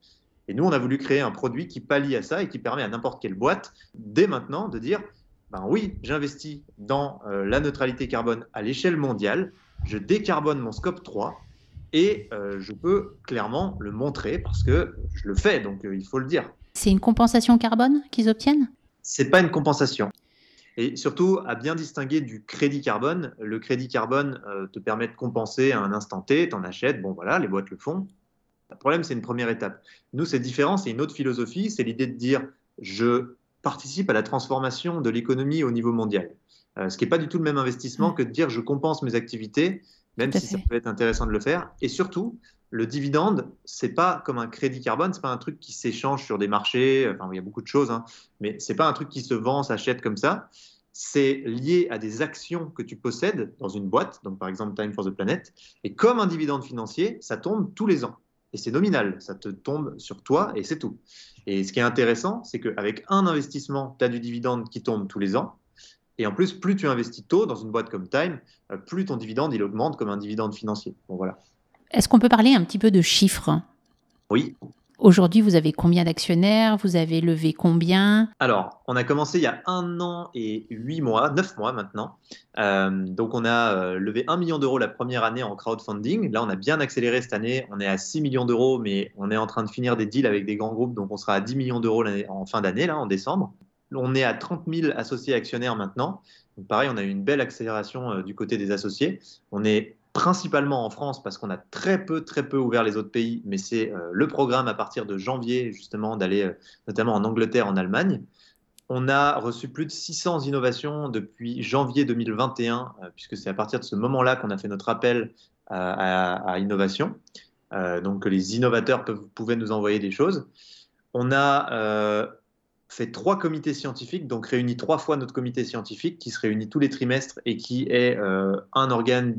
Et 0.49 0.55
nous, 0.55 0.65
on 0.65 0.73
a 0.73 0.79
voulu 0.79 0.99
créer 0.99 1.21
un 1.21 1.31
produit 1.31 1.69
qui 1.69 1.81
pallie 1.81 2.17
à 2.17 2.23
ça 2.23 2.43
et 2.43 2.49
qui 2.49 2.59
permet 2.59 2.83
à 2.83 2.89
n'importe 2.89 3.23
quelle 3.23 3.35
boîte, 3.35 3.73
dès 3.95 4.27
maintenant, 4.27 4.69
de 4.69 4.79
dire 4.79 5.01
ben 5.51 5.65
oui, 5.67 5.97
j'investis 6.03 6.63
dans 6.79 7.21
euh, 7.27 7.45
la 7.45 7.61
neutralité 7.61 8.07
carbone 8.07 8.47
à 8.53 8.63
l'échelle 8.63 8.97
mondiale, 8.97 9.53
je 9.85 9.99
décarbone 9.99 10.61
mon 10.61 10.73
scope 10.73 11.03
3 11.03 11.41
et 11.93 12.29
euh, 12.33 12.61
je 12.61 12.73
peux 12.73 13.17
clairement 13.27 13.77
le 13.81 13.91
montrer 13.91 14.39
parce 14.39 14.63
que 14.63 14.95
je 15.13 15.27
le 15.27 15.35
fais, 15.35 15.59
donc 15.61 15.85
euh, 15.85 15.97
il 15.97 16.07
faut 16.07 16.21
le 16.21 16.27
dire. 16.27 16.49
C'est 16.75 16.91
une 16.91 17.01
compensation 17.01 17.59
carbone 17.59 18.03
qu'ils 18.13 18.29
obtiennent? 18.29 18.71
C'est 19.03 19.29
pas 19.29 19.41
une 19.41 19.51
compensation. 19.51 20.11
Et 20.77 20.95
surtout, 20.95 21.41
à 21.47 21.57
bien 21.57 21.75
distinguer 21.75 22.21
du 22.21 22.45
crédit 22.45 22.81
carbone, 22.81 23.35
le 23.41 23.59
crédit 23.59 23.89
carbone 23.89 24.41
te 24.73 24.79
permet 24.79 25.09
de 25.09 25.15
compenser 25.15 25.73
à 25.73 25.81
un 25.81 25.93
instant 25.93 26.23
T, 26.23 26.49
tu 26.49 26.55
en 26.55 26.63
achètes, 26.63 27.03
bon 27.03 27.13
voilà, 27.13 27.41
les 27.41 27.49
boîtes 27.49 27.71
le 27.71 27.77
font. 27.77 28.07
Le 28.71 28.77
problème, 28.77 29.03
c'est 29.03 29.15
une 29.15 29.21
première 29.21 29.49
étape. 29.49 29.83
Nous, 30.13 30.25
c'est 30.25 30.39
différent, 30.39 30.77
c'est 30.77 30.91
une 30.91 31.01
autre 31.01 31.15
philosophie, 31.15 31.71
c'est 31.71 31.83
l'idée 31.83 32.07
de 32.07 32.15
dire 32.15 32.47
je 32.81 33.35
participe 33.63 34.11
à 34.11 34.13
la 34.13 34.23
transformation 34.23 35.01
de 35.01 35.11
l'économie 35.11 35.63
au 35.63 35.71
niveau 35.71 35.93
mondial. 35.93 36.31
Euh, 36.79 36.89
ce 36.89 36.97
qui 36.97 37.05
n'est 37.05 37.11
pas 37.11 37.19
du 37.19 37.29
tout 37.29 37.39
le 37.39 37.45
même 37.45 37.59
investissement 37.59 38.13
que 38.13 38.23
de 38.23 38.31
dire 38.31 38.49
je 38.49 38.61
compense 38.61 39.03
mes 39.03 39.15
activités, 39.15 39.83
même 40.17 40.33
si 40.33 40.47
ça 40.47 40.59
peut 40.69 40.77
être 40.77 40.87
intéressant 40.87 41.27
de 41.27 41.33
le 41.33 41.41
faire. 41.41 41.71
Et 41.81 41.89
surtout, 41.89 42.39
le 42.71 42.87
dividende, 42.87 43.49
c'est 43.65 43.91
pas 43.91 44.23
comme 44.25 44.39
un 44.39 44.47
crédit 44.47 44.81
carbone, 44.81 45.13
c'est 45.13 45.21
pas 45.21 45.33
un 45.33 45.39
truc 45.39 45.59
qui 45.59 45.73
s'échange 45.73 46.25
sur 46.25 46.39
des 46.39 46.49
marchés. 46.49 47.11
Enfin, 47.13 47.29
il 47.33 47.37
y 47.37 47.39
a 47.39 47.43
beaucoup 47.43 47.63
de 47.63 47.67
choses, 47.67 47.91
hein, 47.91 48.05
mais 48.41 48.57
c'est 48.61 48.75
pas 48.75 48.89
un 48.89 48.93
truc 48.93 49.09
qui 49.09 49.23
se 49.23 49.35
vend, 49.35 49.63
s'achète 49.63 50.01
comme 50.01 50.17
ça. 50.17 50.49
C'est 50.93 51.43
lié 51.47 51.89
à 51.91 51.99
des 51.99 52.23
actions 52.23 52.67
que 52.71 52.83
tu 52.83 52.97
possèdes 52.97 53.55
dans 53.59 53.69
une 53.69 53.89
boîte, 53.89 54.21
donc 54.25 54.39
par 54.39 54.49
exemple 54.49 54.75
Time 54.81 54.93
for 54.93 55.05
the 55.05 55.11
Planet. 55.11 55.53
Et 55.85 55.95
comme 55.95 56.21
un 56.21 56.27
dividende 56.27 56.65
financier, 56.65 57.19
ça 57.21 57.37
tombe 57.37 57.73
tous 57.75 57.87
les 57.87 58.05
ans. 58.05 58.17
Et 58.53 58.57
c'est 58.57 58.71
nominal, 58.71 59.17
ça 59.21 59.35
te 59.35 59.49
tombe 59.49 59.99
sur 59.99 60.23
toi 60.23 60.53
et 60.57 60.65
c'est 60.65 60.79
tout. 60.79 60.99
Et 61.47 61.65
ce 61.65 61.73
qui 61.73 61.79
est 61.79 61.83
intéressant, 61.83 62.43
c'est 62.45 62.61
qu'avec 62.61 63.05
un 63.09 63.27
investissement, 63.27 63.97
tu 63.99 64.05
as 64.05 64.09
du 64.09 64.21
dividende 64.21 64.69
qui 64.69 64.83
tombe 64.83 65.07
tous 65.09 65.19
les 65.19 65.37
ans. 65.37 65.55
Et 66.19 66.27
en 66.27 66.33
plus, 66.33 66.53
plus 66.53 66.77
tu 66.77 66.87
investis 66.87 67.25
tôt 67.27 67.47
dans 67.47 67.55
une 67.55 67.71
boîte 67.71 67.89
comme 67.89 68.09
Time, 68.09 68.41
euh, 68.71 68.77
plus 68.77 69.07
ton 69.07 69.17
dividende 69.17 69.55
il 69.55 69.63
augmente 69.63 69.97
comme 69.97 70.11
un 70.11 70.19
dividende 70.19 70.55
financier. 70.55 70.95
Bon 71.09 71.17
voilà. 71.17 71.39
Est-ce 71.93 72.09
qu'on 72.09 72.19
peut 72.19 72.29
parler 72.29 72.55
un 72.55 72.63
petit 72.65 72.79
peu 72.79 72.91
de 72.91 73.01
chiffres? 73.01 73.61
Oui. 74.31 74.55
Aujourd'hui, 75.01 75.41
vous 75.41 75.55
avez 75.55 75.73
combien 75.73 76.05
d'actionnaires? 76.05 76.77
Vous 76.77 76.95
avez 76.95 77.23
levé 77.23 77.55
combien? 77.55 78.29
Alors, 78.39 78.83
on 78.87 78.97
a 78.97 79.03
commencé 79.03 79.39
il 79.39 79.45
y 79.45 79.47
a 79.47 79.63
un 79.65 79.99
an 79.99 80.29
et 80.35 80.67
huit 80.69 81.01
mois, 81.01 81.31
neuf 81.31 81.57
mois 81.57 81.73
maintenant. 81.73 82.19
Euh, 82.59 82.91
donc, 83.07 83.33
on 83.33 83.47
a 83.47 83.73
euh, 83.73 83.99
levé 83.99 84.25
un 84.29 84.37
million 84.37 84.59
d'euros 84.59 84.77
la 84.77 84.89
première 84.89 85.25
année 85.25 85.43
en 85.43 85.57
crowdfunding. 85.57 86.31
Là, 86.31 86.43
on 86.43 86.51
a 86.51 86.55
bien 86.55 86.81
accéléré 86.81 87.23
cette 87.23 87.33
année. 87.33 87.67
On 87.71 87.81
est 87.81 87.87
à 87.87 87.97
6 87.97 88.21
millions 88.21 88.45
d'euros, 88.45 88.79
mais 88.79 89.11
on 89.17 89.31
est 89.31 89.39
en 89.39 89.47
train 89.47 89.63
de 89.63 89.71
finir 89.71 89.97
des 89.97 90.05
deals 90.05 90.27
avec 90.27 90.45
des 90.45 90.57
grands 90.57 90.75
groupes. 90.75 90.93
Donc, 90.93 91.11
on 91.11 91.17
sera 91.17 91.33
à 91.33 91.41
10 91.41 91.57
millions 91.57 91.81
d'euros 91.81 92.05
en 92.29 92.45
fin 92.45 92.61
d'année, 92.61 92.87
là, 92.87 92.99
en 92.99 93.07
décembre. 93.07 93.55
On 93.95 94.15
est 94.15 94.23
à 94.23 94.35
30 94.35 94.65
000 94.69 94.93
associés 94.95 95.33
actionnaires 95.33 95.77
maintenant. 95.77 96.21
Donc, 96.59 96.67
pareil, 96.67 96.91
on 96.93 96.99
a 96.99 97.03
eu 97.03 97.09
une 97.09 97.25
belle 97.25 97.41
accélération 97.41 98.11
euh, 98.11 98.23
du 98.23 98.35
côté 98.35 98.59
des 98.59 98.71
associés. 98.71 99.21
On 99.51 99.65
est 99.65 99.97
principalement 100.13 100.85
en 100.85 100.91
France 100.91 101.23
parce 101.23 101.39
qu'on 101.39 101.51
a 101.51 101.57
très 101.57 102.05
peu, 102.05 102.25
très 102.25 102.49
peu 102.49 102.57
ouvert 102.57 102.83
les 102.83 102.97
autres 102.97 103.11
pays, 103.11 103.43
mais 103.45 103.59
c'est 103.59 103.93
euh, 103.93 104.11
le 104.13 104.27
programme 104.27 104.69
à 104.69 104.75
partir 104.75 105.07
de 105.07 105.17
janvier, 105.17 105.73
justement, 105.73 106.17
d'aller 106.17 106.43
euh, 106.43 106.53
notamment 106.89 107.15
en 107.15 107.25
Angleterre, 107.25 107.67
en 107.67 107.77
Allemagne. 107.77 108.23
On 108.89 109.09
a 109.09 109.39
reçu 109.39 109.69
plus 109.69 109.87
de 109.87 109.93
600 109.93 110.41
innovations 110.41 111.09
depuis 111.09 111.63
janvier 111.63 112.05
2021, 112.05 112.93
euh, 113.03 113.09
puisque 113.15 113.37
c'est 113.37 113.49
à 113.49 113.55
partir 113.55 113.79
de 113.79 113.85
ce 113.85 113.95
moment-là 113.95 114.35
qu'on 114.35 114.51
a 114.51 114.59
fait 114.59 114.69
notre 114.69 114.89
appel 114.89 115.33
à, 115.73 116.59
innovation. 116.59 117.15
Donc 118.03 118.27
les 118.27 118.57
innovateurs 118.57 119.05
peuvent, 119.05 119.29
pouvaient 119.37 119.55
nous 119.55 119.71
envoyer 119.71 120.01
des 120.01 120.11
choses. 120.11 120.49
On 121.15 121.31
a 121.31 122.27
fait 122.89 123.13
trois 123.13 123.39
comités 123.39 123.73
scientifiques, 123.73 124.27
donc 124.27 124.49
réuni 124.49 124.77
trois 124.77 124.99
fois 124.99 125.17
notre 125.17 125.33
comité 125.33 125.65
scientifique, 125.65 126.19
qui 126.19 126.31
se 126.31 126.41
réunit 126.41 126.69
tous 126.69 126.81
les 126.81 126.89
trimestres 126.89 127.39
et 127.47 127.57
qui 127.57 127.85
est 127.89 128.19
un 128.19 128.91
organe 128.91 129.37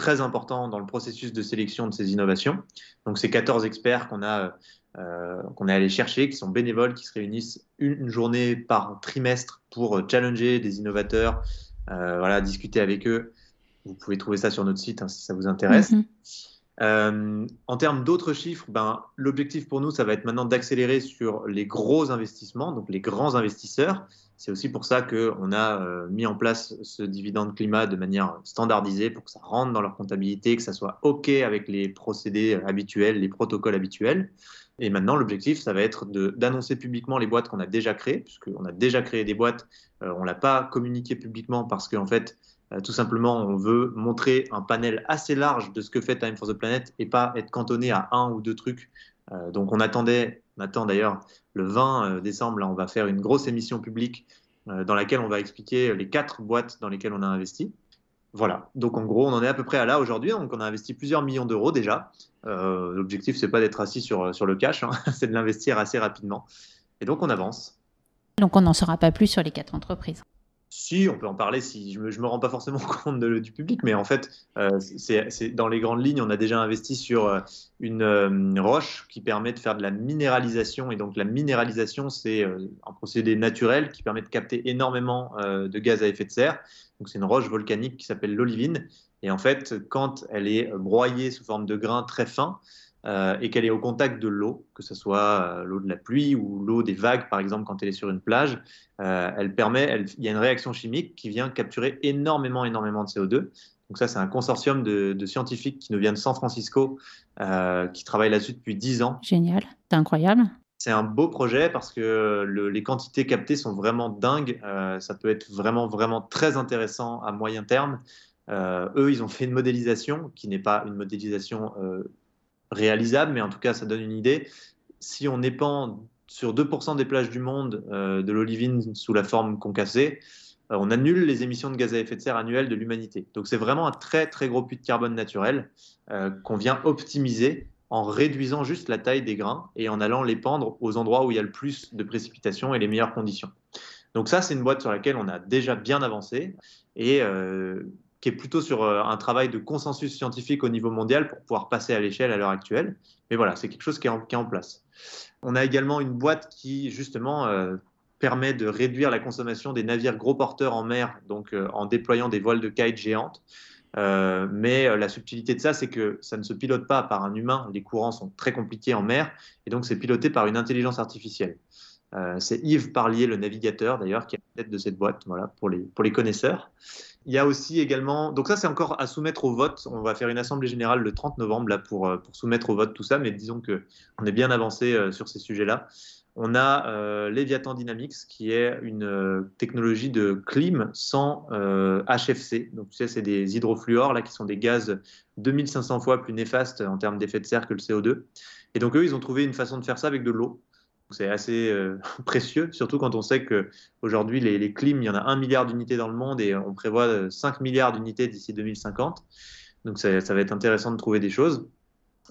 très 0.00 0.22
important 0.22 0.66
dans 0.68 0.78
le 0.78 0.86
processus 0.86 1.30
de 1.32 1.42
sélection 1.42 1.86
de 1.86 1.92
ces 1.92 2.10
innovations. 2.10 2.56
Donc 3.04 3.18
c'est 3.18 3.28
14 3.28 3.66
experts 3.66 4.08
qu'on 4.08 4.22
a 4.22 4.54
euh, 4.98 5.42
qu'on 5.54 5.68
est 5.68 5.72
allé 5.72 5.88
chercher, 5.88 6.28
qui 6.30 6.36
sont 6.36 6.48
bénévoles, 6.48 6.94
qui 6.94 7.04
se 7.04 7.12
réunissent 7.12 7.64
une, 7.78 8.08
journée 8.08 8.56
par 8.56 8.98
trimestre 9.00 9.62
pour 9.70 9.98
euh, 9.98 10.06
challenger 10.10 10.58
des 10.58 10.78
innovateurs, 10.78 11.42
euh, 11.90 12.18
voilà, 12.18 12.40
discuter 12.40 12.80
avec 12.80 13.06
eux. 13.06 13.32
Vous 13.84 13.94
pouvez 13.94 14.18
trouver 14.18 14.36
ça 14.38 14.50
sur 14.50 14.64
notre 14.64 14.78
site 14.78 15.02
hein, 15.02 15.08
si 15.08 15.22
ça 15.22 15.34
vous 15.34 15.46
intéresse. 15.46 15.92
Mhm. 15.92 16.04
Euh, 16.82 17.46
en 17.66 17.76
termes 17.76 18.04
d'autres 18.04 18.32
chiffres, 18.32 18.64
ben, 18.68 19.02
l'objectif 19.16 19.68
pour 19.68 19.80
nous, 19.80 19.90
ça 19.90 20.04
va 20.04 20.14
être 20.14 20.24
maintenant 20.24 20.46
d'accélérer 20.46 21.00
sur 21.00 21.46
les 21.46 21.66
gros 21.66 22.10
investissements, 22.10 22.72
donc 22.72 22.88
les 22.88 23.00
grands 23.00 23.34
investisseurs. 23.34 24.06
C'est 24.38 24.50
aussi 24.50 24.70
pour 24.70 24.86
ça 24.86 25.02
qu'on 25.02 25.52
a 25.52 25.82
euh, 25.82 26.08
mis 26.08 26.24
en 26.24 26.34
place 26.34 26.74
ce 26.82 27.02
dividende 27.02 27.54
climat 27.54 27.86
de 27.86 27.96
manière 27.96 28.40
standardisée 28.44 29.10
pour 29.10 29.24
que 29.24 29.30
ça 29.30 29.40
rentre 29.42 29.72
dans 29.72 29.82
leur 29.82 29.94
comptabilité, 29.94 30.56
que 30.56 30.62
ça 30.62 30.72
soit 30.72 30.98
OK 31.02 31.28
avec 31.28 31.68
les 31.68 31.90
procédés 31.90 32.58
habituels, 32.66 33.20
les 33.20 33.28
protocoles 33.28 33.74
habituels. 33.74 34.30
Et 34.78 34.88
maintenant, 34.88 35.16
l'objectif, 35.16 35.60
ça 35.60 35.74
va 35.74 35.82
être 35.82 36.06
d'annoncer 36.06 36.74
publiquement 36.74 37.18
les 37.18 37.26
boîtes 37.26 37.48
qu'on 37.48 37.60
a 37.60 37.66
déjà 37.66 37.92
créées, 37.92 38.20
puisqu'on 38.20 38.64
a 38.64 38.72
déjà 38.72 39.02
créé 39.02 39.24
des 39.24 39.34
boîtes, 39.34 39.68
euh, 40.02 40.14
on 40.16 40.20
ne 40.20 40.26
l'a 40.26 40.34
pas 40.34 40.64
communiqué 40.64 41.14
publiquement 41.14 41.64
parce 41.64 41.86
qu'en 41.86 42.06
fait, 42.06 42.30
euh, 42.30 42.49
tout 42.84 42.92
simplement, 42.92 43.38
on 43.38 43.56
veut 43.56 43.92
montrer 43.96 44.46
un 44.52 44.62
panel 44.62 45.04
assez 45.08 45.34
large 45.34 45.72
de 45.72 45.80
ce 45.80 45.90
que 45.90 46.00
fait 46.00 46.18
Time 46.18 46.36
for 46.36 46.46
the 46.46 46.52
Planet 46.52 46.94
et 46.98 47.06
pas 47.06 47.32
être 47.34 47.50
cantonné 47.50 47.90
à 47.90 48.08
un 48.12 48.30
ou 48.30 48.40
deux 48.40 48.54
trucs. 48.54 48.90
Euh, 49.32 49.50
donc 49.50 49.72
on 49.72 49.80
attendait, 49.80 50.42
on 50.56 50.62
attend 50.62 50.86
d'ailleurs 50.86 51.20
le 51.54 51.64
20 51.64 52.04
euh, 52.04 52.20
décembre, 52.20 52.58
là, 52.58 52.68
on 52.68 52.74
va 52.74 52.86
faire 52.86 53.06
une 53.06 53.20
grosse 53.20 53.48
émission 53.48 53.80
publique 53.80 54.26
euh, 54.68 54.84
dans 54.84 54.94
laquelle 54.94 55.20
on 55.20 55.28
va 55.28 55.40
expliquer 55.40 55.94
les 55.94 56.08
quatre 56.08 56.42
boîtes 56.42 56.78
dans 56.80 56.88
lesquelles 56.88 57.12
on 57.12 57.22
a 57.22 57.26
investi. 57.26 57.72
Voilà. 58.32 58.70
Donc 58.76 58.96
en 58.96 59.04
gros, 59.04 59.26
on 59.26 59.32
en 59.32 59.42
est 59.42 59.48
à 59.48 59.54
peu 59.54 59.64
près 59.64 59.78
à 59.78 59.84
là 59.84 59.98
aujourd'hui. 59.98 60.30
Donc 60.30 60.52
on 60.52 60.60
a 60.60 60.64
investi 60.64 60.94
plusieurs 60.94 61.22
millions 61.22 61.46
d'euros 61.46 61.72
déjà. 61.72 62.12
Euh, 62.46 62.92
L'objectif, 62.92 63.36
c'est 63.36 63.48
pas 63.48 63.60
d'être 63.60 63.80
assis 63.80 64.00
sur, 64.00 64.34
sur 64.34 64.46
le 64.46 64.54
cash, 64.54 64.84
hein, 64.84 64.90
c'est 65.12 65.26
de 65.26 65.32
l'investir 65.32 65.78
assez 65.78 65.98
rapidement. 65.98 66.46
Et 67.00 67.04
donc 67.04 67.22
on 67.22 67.30
avance. 67.30 67.80
Donc 68.38 68.54
on 68.56 68.60
n'en 68.60 68.72
saura 68.72 68.96
pas 68.96 69.10
plus 69.10 69.26
sur 69.26 69.42
les 69.42 69.50
quatre 69.50 69.74
entreprises. 69.74 70.22
Si, 70.72 71.08
on 71.10 71.18
peut 71.18 71.26
en 71.26 71.34
parler 71.34 71.60
si 71.60 71.92
je 71.92 72.10
je 72.12 72.20
me 72.20 72.28
rends 72.28 72.38
pas 72.38 72.48
forcément 72.48 72.78
compte 73.04 73.18
du 73.18 73.50
public, 73.50 73.82
mais 73.82 73.92
en 73.92 74.04
fait, 74.04 74.30
euh, 74.56 74.78
c'est 74.78 75.48
dans 75.50 75.66
les 75.66 75.80
grandes 75.80 76.04
lignes, 76.06 76.22
on 76.22 76.30
a 76.30 76.36
déjà 76.36 76.60
investi 76.60 76.94
sur 76.94 77.26
euh, 77.26 77.40
une, 77.80 78.02
euh, 78.02 78.62
roche 78.62 79.04
qui 79.08 79.20
permet 79.20 79.52
de 79.52 79.58
faire 79.58 79.76
de 79.76 79.82
la 79.82 79.90
minéralisation. 79.90 80.92
Et 80.92 80.96
donc, 80.96 81.16
la 81.16 81.24
minéralisation, 81.24 82.08
c'est 82.08 82.44
un 82.44 82.92
procédé 82.92 83.34
naturel 83.34 83.90
qui 83.90 84.04
permet 84.04 84.22
de 84.22 84.28
capter 84.28 84.70
énormément 84.70 85.32
de 85.38 85.78
gaz 85.80 86.04
à 86.04 86.06
effet 86.06 86.24
de 86.24 86.30
serre. 86.30 86.60
Donc, 87.00 87.08
c'est 87.08 87.18
une 87.18 87.24
roche 87.24 87.48
volcanique 87.48 87.96
qui 87.96 88.06
s'appelle 88.06 88.34
l'olivine 88.34 88.86
Et 89.22 89.30
en 89.32 89.38
fait, 89.38 89.74
quand 89.88 90.24
elle 90.30 90.46
est 90.46 90.70
broyée 90.76 91.32
sous 91.32 91.42
forme 91.42 91.66
de 91.66 91.76
grains 91.76 92.04
très 92.04 92.26
fins, 92.26 92.60
euh, 93.06 93.38
et 93.40 93.48
qu'elle 93.48 93.64
est 93.64 93.70
au 93.70 93.78
contact 93.78 94.20
de 94.20 94.28
l'eau, 94.28 94.66
que 94.74 94.82
ce 94.82 94.94
soit 94.94 95.40
euh, 95.40 95.64
l'eau 95.64 95.80
de 95.80 95.88
la 95.88 95.96
pluie 95.96 96.34
ou 96.34 96.62
l'eau 96.62 96.82
des 96.82 96.92
vagues, 96.92 97.30
par 97.30 97.40
exemple, 97.40 97.64
quand 97.64 97.82
elle 97.82 97.88
est 97.88 97.92
sur 97.92 98.10
une 98.10 98.20
plage, 98.20 98.58
euh, 99.00 99.30
elle 99.38 99.54
permet, 99.54 100.04
il 100.18 100.24
y 100.24 100.28
a 100.28 100.32
une 100.32 100.36
réaction 100.36 100.74
chimique 100.74 101.14
qui 101.16 101.30
vient 101.30 101.48
capturer 101.48 101.98
énormément, 102.02 102.66
énormément 102.66 103.02
de 103.02 103.08
CO2. 103.08 103.30
Donc 103.88 103.96
ça, 103.96 104.06
c'est 104.06 104.18
un 104.18 104.26
consortium 104.26 104.82
de, 104.82 105.14
de, 105.14 105.26
scientifiques 105.26 105.78
qui 105.78 105.94
nous 105.94 105.98
vient 105.98 106.12
de 106.12 106.18
San 106.18 106.34
Francisco, 106.34 106.98
qui 107.38 108.04
travaillent 108.04 108.30
là-dessus 108.30 108.52
depuis 108.52 108.76
10 108.76 109.02
ans. 109.02 109.18
Génial, 109.22 109.64
c'est 109.90 109.96
incroyable. 109.96 110.42
C'est 110.76 110.92
un 110.92 111.02
beau 111.02 111.28
projet 111.28 111.70
parce 111.70 111.92
que 111.92 112.44
le, 112.46 112.68
les 112.68 112.82
quantités 112.82 113.26
captées 113.26 113.56
sont 113.56 113.74
vraiment 113.74 114.08
dingues. 114.10 114.60
ça 115.00 115.14
peut 115.14 115.28
être 115.28 115.50
vraiment, 115.50 115.88
vraiment 115.88 116.20
très 116.20 116.56
intéressant 116.56 117.20
à 117.22 117.32
moyen 117.32 117.64
terme. 117.64 118.00
eux, 118.48 119.10
ils 119.10 119.24
ont 119.24 119.28
fait 119.28 119.46
une 119.46 119.52
modélisation 119.52 120.30
qui 120.36 120.46
n'est 120.46 120.60
pas 120.60 120.84
une 120.86 120.94
modélisation 120.94 121.72
réalisable, 122.70 123.32
mais 123.32 123.40
en 123.40 123.48
tout 123.48 123.58
cas, 123.58 123.74
ça 123.74 123.86
donne 123.86 124.00
une 124.00 124.16
idée. 124.16 124.48
Si 125.00 125.28
on 125.28 125.42
épand 125.42 125.98
sur 126.26 126.54
2% 126.54 126.96
des 126.96 127.04
plages 127.04 127.30
du 127.30 127.40
monde 127.40 127.84
euh, 127.90 128.22
de 128.22 128.32
l'olivine 128.32 128.94
sous 128.94 129.12
la 129.12 129.24
forme 129.24 129.58
concassée, 129.58 130.20
euh, 130.70 130.76
on 130.78 130.90
annule 130.90 131.24
les 131.24 131.42
émissions 131.42 131.70
de 131.70 131.76
gaz 131.76 131.92
à 131.92 131.98
effet 131.98 132.14
de 132.14 132.20
serre 132.20 132.36
annuelles 132.36 132.68
de 132.68 132.74
l'humanité. 132.76 133.26
Donc 133.34 133.48
c'est 133.48 133.56
vraiment 133.56 133.86
un 133.86 133.90
très 133.90 134.28
très 134.28 134.48
gros 134.48 134.62
puits 134.62 134.76
de 134.76 134.86
carbone 134.86 135.14
naturel 135.14 135.70
euh, 136.10 136.30
qu'on 136.30 136.56
vient 136.56 136.80
optimiser 136.84 137.66
en 137.90 138.04
réduisant 138.04 138.62
juste 138.62 138.88
la 138.88 138.98
taille 138.98 139.22
des 139.22 139.34
grains 139.34 139.68
et 139.74 139.88
en 139.88 140.00
allant 140.00 140.22
les 140.22 140.36
pendre 140.36 140.76
aux 140.80 140.96
endroits 140.96 141.26
où 141.26 141.32
il 141.32 141.34
y 141.34 141.40
a 141.40 141.42
le 141.42 141.50
plus 141.50 141.92
de 141.92 142.04
précipitations 142.04 142.72
et 142.74 142.78
les 142.78 142.86
meilleures 142.86 143.12
conditions. 143.12 143.50
Donc 144.14 144.28
ça, 144.28 144.42
c'est 144.42 144.54
une 144.54 144.62
boîte 144.62 144.80
sur 144.80 144.92
laquelle 144.92 145.16
on 145.16 145.26
a 145.26 145.40
déjà 145.40 145.74
bien 145.74 146.00
avancé 146.02 146.56
et 146.94 147.20
qui 148.20 148.28
est 148.28 148.32
plutôt 148.32 148.60
sur 148.60 148.82
euh, 148.82 149.02
un 149.02 149.16
travail 149.16 149.48
de 149.48 149.58
consensus 149.58 150.14
scientifique 150.14 150.62
au 150.62 150.68
niveau 150.68 150.90
mondial 150.90 151.28
pour 151.28 151.40
pouvoir 151.40 151.68
passer 151.68 151.94
à 151.94 152.00
l'échelle 152.00 152.32
à 152.32 152.36
l'heure 152.36 152.50
actuelle. 152.50 152.96
Mais 153.30 153.36
voilà, 153.36 153.56
c'est 153.56 153.68
quelque 153.68 153.82
chose 153.82 153.98
qui 153.98 154.08
est, 154.08 154.10
en, 154.10 154.44
place. 154.44 154.84
On 155.42 155.56
a 155.56 155.64
également 155.64 156.00
une 156.00 156.12
boîte 156.12 156.48
qui, 156.50 156.90
justement, 156.90 157.46
euh, 157.46 157.76
permet 158.18 158.52
de 158.52 158.66
réduire 158.66 159.10
la 159.10 159.18
consommation 159.18 159.72
des 159.72 159.84
navires 159.84 160.16
gros 160.16 160.34
porteurs 160.34 160.74
en 160.74 160.84
mer, 160.84 161.18
donc 161.28 161.54
euh, 161.54 161.68
en 161.72 161.86
déployant 161.86 162.28
des 162.28 162.40
voiles 162.40 162.60
de 162.60 162.68
kite 162.68 162.96
géantes. 162.96 163.42
Mais 163.96 164.96
la 164.96 165.08
subtilité 165.08 165.54
de 165.56 165.60
ça, 165.60 165.72
c'est 165.72 165.88
que 165.88 166.18
ça 166.20 166.36
ne 166.36 166.44
se 166.44 166.52
pilote 166.52 166.86
pas 166.86 167.02
par 167.02 167.24
un 167.24 167.34
humain. 167.34 167.68
Les 167.74 167.82
courants 167.82 168.12
sont 168.12 168.30
très 168.36 168.52
compliqués 168.52 168.94
en 168.94 169.02
mer, 169.02 169.32
et 169.66 169.70
donc 169.70 169.84
c'est 169.84 169.96
piloté 169.96 170.30
par 170.30 170.46
une 170.46 170.56
intelligence 170.56 171.00
artificielle. 171.00 171.58
C'est 172.38 172.60
Yves 172.62 172.92
Parlier, 172.92 173.26
le 173.26 173.36
navigateur 173.36 173.98
d'ailleurs, 173.98 174.28
qui 174.28 174.36
est 174.36 174.38
à 174.38 174.42
la 174.54 174.62
tête 174.62 174.72
de 174.72 174.78
cette 174.78 174.96
boîte, 174.96 175.22
voilà, 175.26 175.48
pour 175.58 175.68
les, 175.68 175.80
pour 175.80 176.04
les 176.04 176.12
connaisseurs. 176.12 176.70
Il 177.26 177.34
y 177.34 177.38
a 177.38 177.46
aussi 177.46 177.80
également, 177.80 178.32
donc 178.32 178.48
ça 178.48 178.56
c'est 178.56 178.66
encore 178.66 179.00
à 179.00 179.06
soumettre 179.06 179.44
au 179.44 179.54
vote. 179.54 179.86
On 179.90 180.00
va 180.00 180.14
faire 180.14 180.28
une 180.28 180.38
assemblée 180.38 180.68
générale 180.68 181.00
le 181.00 181.12
30 181.12 181.36
novembre 181.36 181.68
là 181.68 181.78
pour, 181.78 182.08
euh, 182.08 182.16
pour 182.16 182.34
soumettre 182.34 182.70
au 182.70 182.76
vote 182.76 182.94
tout 182.94 183.02
ça, 183.02 183.18
mais 183.18 183.30
disons 183.30 183.60
que 183.60 183.82
on 184.18 184.24
est 184.24 184.32
bien 184.32 184.50
avancé 184.50 184.94
euh, 184.94 185.12
sur 185.12 185.28
ces 185.28 185.38
sujets-là. 185.38 185.88
On 186.36 186.54
a 186.54 186.88
euh, 186.88 187.28
Leviathan 187.28 187.74
Dynamics 187.74 188.14
qui 188.28 188.52
est 188.52 188.78
une 188.82 189.04
euh, 189.04 189.42
technologie 189.58 190.08
de 190.08 190.32
clim 190.46 190.88
sans 190.94 191.46
HFC. 191.50 192.70
Donc 192.72 192.88
tu 192.90 192.96
sais, 192.96 193.08
c'est 193.08 193.22
des 193.22 193.56
hydrofluors 193.56 194.14
là 194.14 194.22
qui 194.22 194.32
sont 194.32 194.46
des 194.46 194.56
gaz 194.56 194.98
2500 195.36 196.00
fois 196.00 196.22
plus 196.22 196.32
néfastes 196.32 196.80
en 196.80 196.96
termes 196.96 197.18
d'effet 197.18 197.40
de 197.40 197.46
serre 197.46 197.66
que 197.66 197.74
le 197.74 197.80
CO2. 197.80 198.22
Et 198.74 198.78
donc 198.78 198.96
eux, 198.96 199.04
ils 199.04 199.14
ont 199.14 199.20
trouvé 199.20 199.44
une 199.44 199.52
façon 199.52 199.76
de 199.78 199.84
faire 199.84 199.98
ça 199.98 200.06
avec 200.06 200.22
de 200.22 200.30
l'eau. 200.30 200.62
C'est 201.10 201.28
assez 201.28 201.70
euh, 201.70 201.98
précieux, 202.24 202.70
surtout 202.72 202.98
quand 202.98 203.14
on 203.14 203.22
sait 203.22 203.44
qu'aujourd'hui, 203.44 204.40
les, 204.40 204.58
les 204.58 204.72
clims, 204.72 205.02
il 205.02 205.06
y 205.06 205.10
en 205.10 205.14
a 205.14 205.22
un 205.22 205.36
milliard 205.36 205.66
d'unités 205.66 205.96
dans 205.96 206.08
le 206.08 206.16
monde 206.16 206.40
et 206.40 206.54
on 206.54 206.74
prévoit 206.74 207.30
5 207.30 207.60
milliards 207.60 207.92
d'unités 207.92 208.28
d'ici 208.28 208.52
2050. 208.52 209.24
Donc 209.84 209.98
ça, 209.98 210.20
va 210.20 210.40
être 210.40 210.52
intéressant 210.52 210.92
de 210.92 210.96
trouver 210.96 211.20
des 211.20 211.30
choses. 211.30 211.66